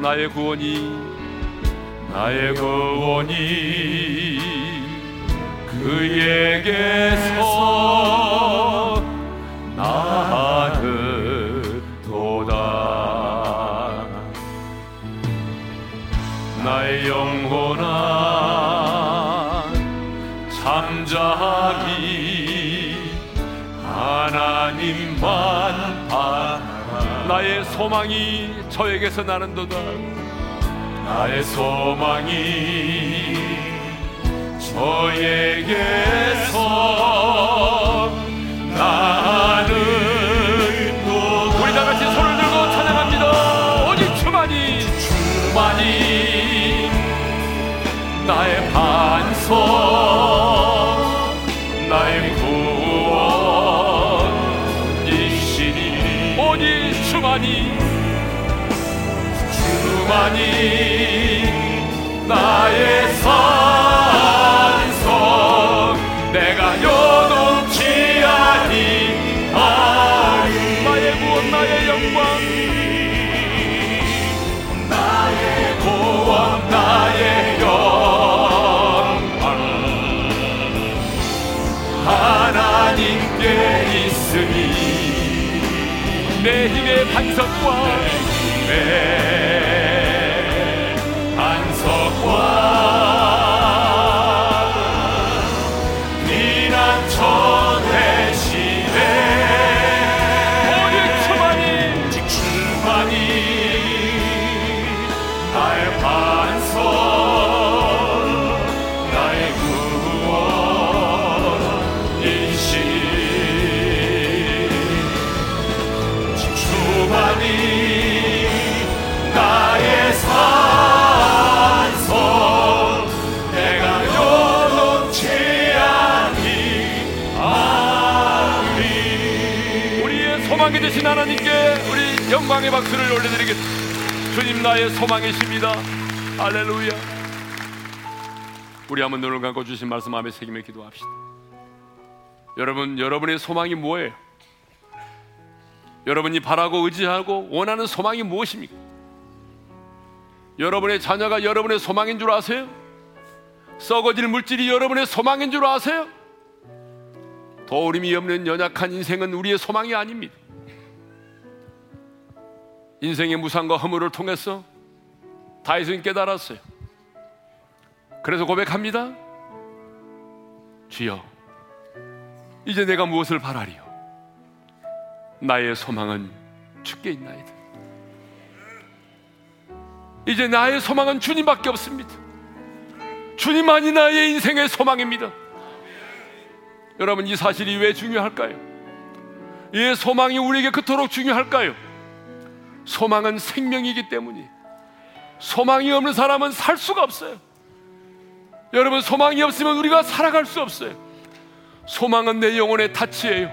나의 0.00 0.28
구원이 0.30 1.08
나의 2.12 2.54
구원이 2.54 3.38
그에게 5.82 7.16
소망이 27.88 28.52
저에게서 28.68 29.22
나는도다. 29.22 29.74
나의 31.06 31.42
소망이 31.42 33.34
저에게서 34.60 35.72
나는 38.76 39.74
우리 41.62 41.72
다 41.72 41.82
같이 41.86 42.04
손을 42.04 42.36
들고 42.36 42.54
찬양합니다. 42.72 43.24
오직 43.90 44.14
주만이 44.16 44.82
주만이 45.48 46.90
나의 48.26 48.70
반석 48.70 49.56
나의 51.88 52.34
구원이시니 55.08 56.36
오직 56.38 56.92
주만이 57.10 57.67
주만이 60.08 60.40
나의 62.26 63.12
산성 63.20 63.28
내가 66.32 66.82
여동치 66.82 68.24
아니하리 68.24 69.52
나의 70.82 71.12
구원 71.20 71.50
나의 71.50 71.88
영광 71.88 72.18
나의 74.88 75.78
구원 75.80 76.70
나의 76.70 77.60
영광. 77.60 79.44
하나님께 82.06 83.44
있으니 84.06 84.56
내 86.42 86.46
기회 86.70 87.04
반석과 87.12 87.66
되신 88.66 89.27
하나님께 131.08 131.50
우리 131.90 132.30
영광의 132.30 132.70
박수를 132.70 133.12
올려드리겠습니다. 133.12 134.34
주님 134.34 134.62
나의 134.62 134.90
소망이십니다. 134.90 135.72
할렐루야. 136.36 136.90
우리 138.90 139.00
한번 139.00 139.22
눈을 139.22 139.40
감고 139.40 139.64
주신 139.64 139.88
말씀 139.88 140.12
마음에 140.12 140.30
새기며 140.30 140.60
기도합시다. 140.60 141.06
여러분, 142.58 142.98
여러분의 142.98 143.38
소망이 143.38 143.74
뭐예요? 143.74 144.12
여러분이 146.06 146.40
바라고 146.40 146.84
의지하고 146.84 147.48
원하는 147.50 147.86
소망이 147.86 148.22
무엇입니까? 148.22 148.74
여러분의 150.58 151.00
자녀가 151.00 151.42
여러분의 151.42 151.78
소망인 151.78 152.18
줄 152.18 152.30
아세요? 152.30 152.68
썩어질 153.78 154.28
물질이 154.28 154.68
여러분의 154.68 155.06
소망인 155.06 155.50
줄 155.50 155.64
아세요? 155.64 156.06
도우림이 157.66 158.14
없는 158.14 158.46
연약한 158.46 158.92
인생은 158.92 159.32
우리의 159.32 159.56
소망이 159.56 159.94
아닙니다. 159.94 160.34
인생의 163.00 163.36
무상과 163.36 163.76
허물을 163.76 164.10
통해서 164.10 164.64
다윗은 165.64 166.02
깨달았어요. 166.02 166.58
그래서 168.22 168.44
고백합니다. 168.44 169.12
주여, 170.88 171.22
이제 172.64 172.84
내가 172.84 173.06
무엇을 173.06 173.38
바라리요? 173.38 173.86
나의 175.40 175.76
소망은 175.76 176.30
주께 176.82 177.10
있나이다. 177.12 177.52
이제 180.26 180.48
나의 180.48 180.80
소망은 180.80 181.20
주님밖에 181.20 181.68
없습니다. 181.68 182.10
주님만이 183.36 183.92
나의 183.92 184.32
인생의 184.32 184.68
소망입니다. 184.68 185.30
여러분, 186.98 187.26
이 187.26 187.36
사실이 187.36 187.76
왜 187.76 187.92
중요할까요? 187.92 188.58
이 189.72 189.94
소망이 189.94 190.38
우리에게 190.38 190.70
그토록 190.70 191.10
중요할까요? 191.10 191.87
소망은 192.88 193.38
생명이기 193.38 194.08
때문이 194.08 194.46
소망이 195.38 195.92
없는 195.92 196.14
사람은 196.14 196.52
살 196.52 196.78
수가 196.78 197.02
없어요. 197.02 197.38
여러분 198.72 199.02
소망이 199.02 199.42
없으면 199.42 199.76
우리가 199.76 200.02
살아갈 200.02 200.46
수 200.46 200.60
없어요. 200.62 200.96
소망은 201.86 202.40
내 202.40 202.56
영혼의 202.56 202.94
타치예요. 202.94 203.52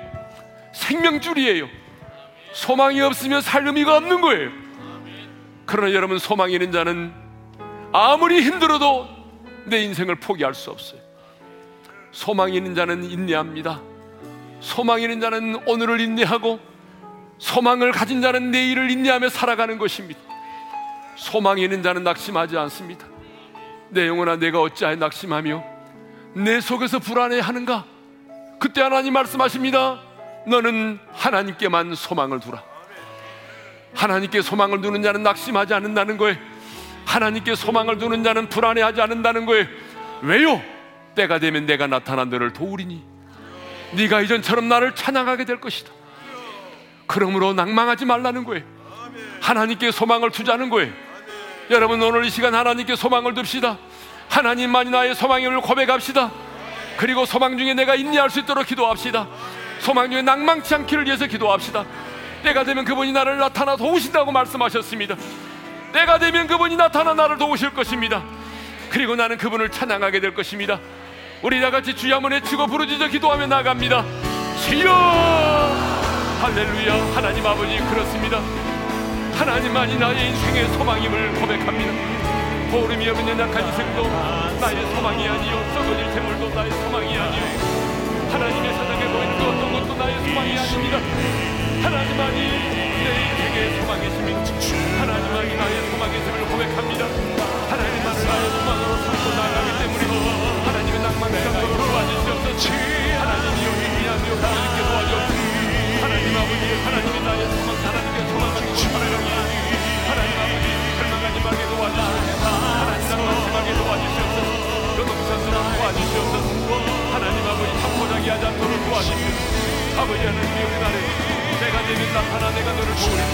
생명줄이에요. 0.74 1.68
소망이 2.54 3.02
없으면 3.02 3.42
살 3.42 3.68
의미가 3.68 3.98
없는 3.98 4.22
거예요. 4.22 4.52
그러나 5.66 5.94
여러분 5.94 6.18
소망이 6.18 6.54
있는 6.54 6.72
자는 6.72 7.14
아무리 7.92 8.42
힘들어도 8.42 9.08
내 9.66 9.84
인생을 9.84 10.16
포기할 10.16 10.54
수 10.54 10.72
없어요. 10.72 11.02
소망이 12.12 12.56
있는 12.56 12.74
자는 12.74 13.04
인내합니다. 13.04 13.82
소망이 14.62 15.04
있는 15.04 15.20
자는 15.20 15.62
오늘을 15.68 16.00
인내하고 16.00 16.75
소망을 17.38 17.92
가진 17.92 18.22
자는 18.22 18.52
내일을 18.52 18.90
인내하며 18.92 19.30
살아가는 19.30 19.78
것입니다. 19.78 20.20
소망이 21.18 21.64
있는 21.64 21.84
자는 21.84 22.04
낙심하지 22.04 22.58
않습니다. 22.58 23.08
내 23.90 24.08
영혼아 24.08 24.38
내가 24.38 24.62
어찌하여 24.62 24.96
낙심하며 24.96 25.64
내 26.34 26.60
속에서 26.60 27.00
불안해하는가? 27.00 27.86
그때 28.60 28.82
하나님 28.82 29.14
말씀하십니다. 29.14 30.02
너는 30.48 31.00
하나님께만 31.14 31.96
소망을 31.96 32.40
두라. 32.40 32.62
하나님께 33.94 34.42
소망을 34.42 34.82
두는 34.82 35.02
자는 35.02 35.24
낙심하지 35.24 35.74
않는다는 35.74 36.18
거예요. 36.18 36.38
하나님께 37.06 37.56
소망을 37.56 37.98
두는 37.98 38.24
자는 38.24 38.50
불안해하지 38.50 39.02
않는다는 39.02 39.46
거예요. 39.46 39.66
왜요? 40.22 40.62
때가 41.16 41.40
되면 41.40 41.66
내가 41.66 41.88
나타난 41.88 42.30
너를 42.30 42.52
도우리니 42.52 43.02
네가 43.94 44.22
이전처럼 44.22 44.68
나를 44.68 44.96
찬양하게 44.96 45.46
될 45.46 45.62
것이다. 45.62 45.95
그러므로 47.08 47.54
낭망하지 47.54 48.06
말라는 48.06 48.44
거예요. 48.44 48.64
하나님께 49.42 49.92
소망을 49.92 50.32
두자는 50.32 50.70
거예요. 50.70 50.92
여러분 51.70 52.02
오늘 52.02 52.26
이 52.26 52.30
시간 52.30 52.54
하나님께 52.54 52.96
소망을 52.96 53.36
둡시다. 53.36 53.78
하나님만이 54.30 54.90
나의 54.90 55.16
소망임을 55.16 55.62
고백합시다. 55.62 56.32
그리고 56.98 57.26
소망 57.26 57.58
중에 57.58 57.74
내가 57.74 57.96
인내할 57.96 58.30
수 58.30 58.40
있도록 58.40 58.66
기도합시다. 58.66 59.28
소망 59.80 60.10
중에 60.10 60.22
낭망치 60.22 60.74
않기를 60.74 61.06
위해서 61.06 61.28
기도합시다. 61.28 61.86
때가 62.44 62.64
되면 62.64 62.86
그분이 62.86 63.12
나를 63.12 63.38
나타나 63.38 63.76
도우신다고 63.76 64.32
말씀하셨습니다. 64.32 65.16
때가 65.94 66.20
되면 66.20 66.48
그분이 66.48 66.76
나타나 66.76 67.14
나를 67.14 67.38
도우실 67.38 67.72
것입니다. 67.72 68.24
그리고 68.90 69.16
나는 69.16 69.38
그분을 69.38 69.70
찬양하게 69.70 70.20
될 70.20 70.34
것입니다. 70.34 70.80
우리 71.42 71.60
다 71.60 71.72
같이 71.72 71.94
한번 72.12 72.32
외치고 72.32 72.68
부르짖어 72.68 73.08
기도하며 73.08 73.48
나갑니다. 73.48 74.04
주여! 74.68 75.55
할렐루야 76.46 76.94
하나님 77.16 77.44
아버지 77.44 77.76
그렇습니다. 77.90 78.38
하나님만이 79.34 79.98
나의 79.98 80.30
인생의 80.30 80.68
소망임을 80.78 81.34
고백합니다. 81.42 81.92
보름이 82.70 83.10
없는 83.10 83.30
연약한 83.30 83.66
인생도 83.66 84.04
나의 84.62 84.86
소망이 84.94 85.28
아니요 85.28 85.54
썩어질 85.74 86.06
재물도 86.14 86.50
나의 86.54 86.70
소망이 86.70 87.18
아니요. 87.18 87.44
하나님의 88.30 88.74
사랑에 88.78 89.08
보이는 89.10 89.40
그 89.40 89.44
어떤 89.50 89.74
것도 89.74 89.96
나의 89.98 90.14
소망이 90.22 90.56
아닙니다. 90.56 91.00
하나님만이 91.82 92.38
내 92.38 93.10
인생의 93.26 93.82
소망이십니다. 93.82 95.02
하나님만이 95.02 95.50
나의 95.58 95.90
소망이심을 95.90 96.46
고백합니다. 96.46 97.06
하나님만을 97.74 98.20
나의 98.22 98.50
소망으로 98.54 98.94
삼고 99.02 99.26
나가기 99.34 99.70
때문에 99.82 100.62
하나님의 100.62 101.02
낭만의 101.02 101.44
감으로 101.44 101.76
도와주시옵소서 101.76 102.70
하나님이여 103.18 103.70
위대하며 103.82 104.26
하나님께 104.46 104.80
도와주옵소서 104.86 105.65
하나님 106.06 106.38
아버지 106.38 106.64
하나님이 106.86 107.18
나의 107.26 107.50
소망 107.50 107.74
하나님의 107.82 108.30
소망을 108.30 108.78
살아가기 108.78 109.34
하나님 110.06 110.38
아버지 110.38 110.66
절망하지 111.02 111.38
말게 111.42 111.62
도와주시옵소서. 111.66 112.46
하나님 112.46 113.10
나를 113.10 113.34
심하게 113.42 113.74
도와주시옵소서. 113.74 114.50
요동천스러 115.02 115.56
도와주시옵소서. 115.66 116.48
하나님 117.10 117.38
아버지 117.50 117.72
참고자기 117.82 118.30
하지 118.30 118.46
않도록 118.46 118.86
도와주시옵소서. 118.86 120.02
아버지 120.02 120.22
하나님이 120.30 120.58
우리 120.62 120.76
나를 120.78 120.96
내가 121.58 121.76
되면 121.90 122.14
나타나 122.14 122.52
내가 122.54 122.70
너를 122.70 122.94
보리니 122.94 123.34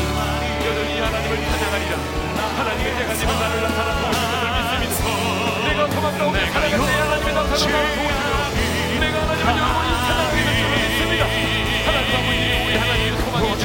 여전히 0.63 0.99
하나님을 1.01 1.31
찬양하리라. 1.43 1.93
하나님의 2.55 2.89
때가 2.95 3.13
되면 3.19 3.31
나를 3.35 3.61
나타나 3.67 3.99
것을 3.99 4.79
믿습니다 4.79 5.67
내가 5.67 5.87
소망 5.91 6.17
가운데 6.17 6.39
살아갈 6.47 6.71
때 6.71 6.75
하나님의 6.79 7.33
나타나 7.35 7.47
도우시며 7.51 7.75
내가 9.01 9.15
찬양하게 9.43 10.39
될 10.39 10.55
줄을 10.55 10.71
믿습니다. 10.87 11.25
하나님 11.83 12.15
아버지 12.15 12.50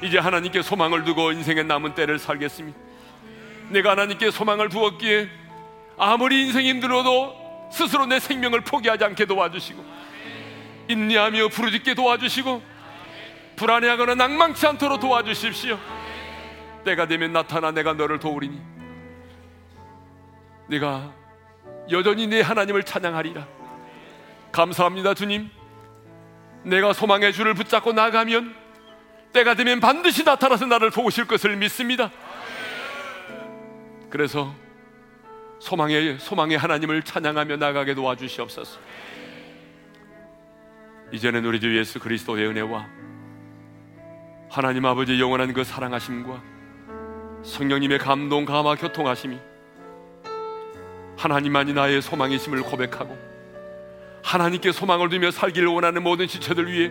이제 0.00 0.18
하나님께 0.18 0.62
소망을 0.62 1.04
두고 1.04 1.32
인생의 1.32 1.64
남은 1.64 1.94
때를 1.94 2.18
살겠습니다. 2.18 2.78
내가 3.70 3.90
하나님께 3.92 4.30
소망을 4.30 4.68
두었기에 4.68 5.28
아무리 5.98 6.46
인생이 6.46 6.68
힘들어도 6.70 7.68
스스로 7.72 8.06
내 8.06 8.20
생명을 8.20 8.60
포기하지 8.62 9.04
않게 9.04 9.26
도와주시고 9.26 9.84
인내하며 10.88 11.48
부르짖게 11.48 11.94
도와주시고 11.94 12.62
불안해하거나 13.56 14.14
낭망치 14.14 14.66
않도록 14.66 15.00
도와주십시오. 15.00 15.78
때가 16.84 17.06
되면 17.06 17.32
나타나 17.32 17.70
내가 17.70 17.92
너를 17.92 18.18
도우리니 18.18 18.60
내가 20.68 21.12
여전히 21.90 22.26
내 22.26 22.40
하나님을 22.40 22.82
찬양하리라 22.84 23.46
감사합니다 24.52 25.14
주님 25.14 25.50
내가 26.62 26.92
소망의 26.92 27.32
줄을 27.32 27.54
붙잡고 27.54 27.92
나가면 27.92 28.54
때가 29.32 29.54
되면 29.54 29.80
반드시 29.80 30.24
나타나서 30.24 30.66
나를 30.66 30.90
도우실 30.90 31.26
것을 31.26 31.56
믿습니다 31.56 32.10
그래서 34.10 34.54
소망의 35.60 36.18
소망의 36.18 36.56
하나님을 36.56 37.02
찬양하며 37.02 37.56
나가게 37.56 37.94
도와주시옵소서. 37.94 38.78
이제는 41.12 41.44
우리 41.44 41.58
주 41.58 41.76
예수 41.76 41.98
그리스도의 41.98 42.46
은혜와 42.46 42.86
하나님 44.50 44.86
아버지 44.86 45.20
영원한 45.20 45.52
그 45.52 45.64
사랑하심과 45.64 46.42
성령님의 47.42 47.98
감동 47.98 48.44
감화 48.44 48.74
교통하심이 48.76 49.38
하나님만이 51.16 51.72
나의 51.72 52.02
소망이심을 52.02 52.62
고백하고 52.62 53.16
하나님께 54.22 54.72
소망을 54.72 55.08
두며 55.08 55.30
살기를 55.30 55.68
원하는 55.68 56.02
모든 56.02 56.26
지체들 56.26 56.70
위해 56.70 56.90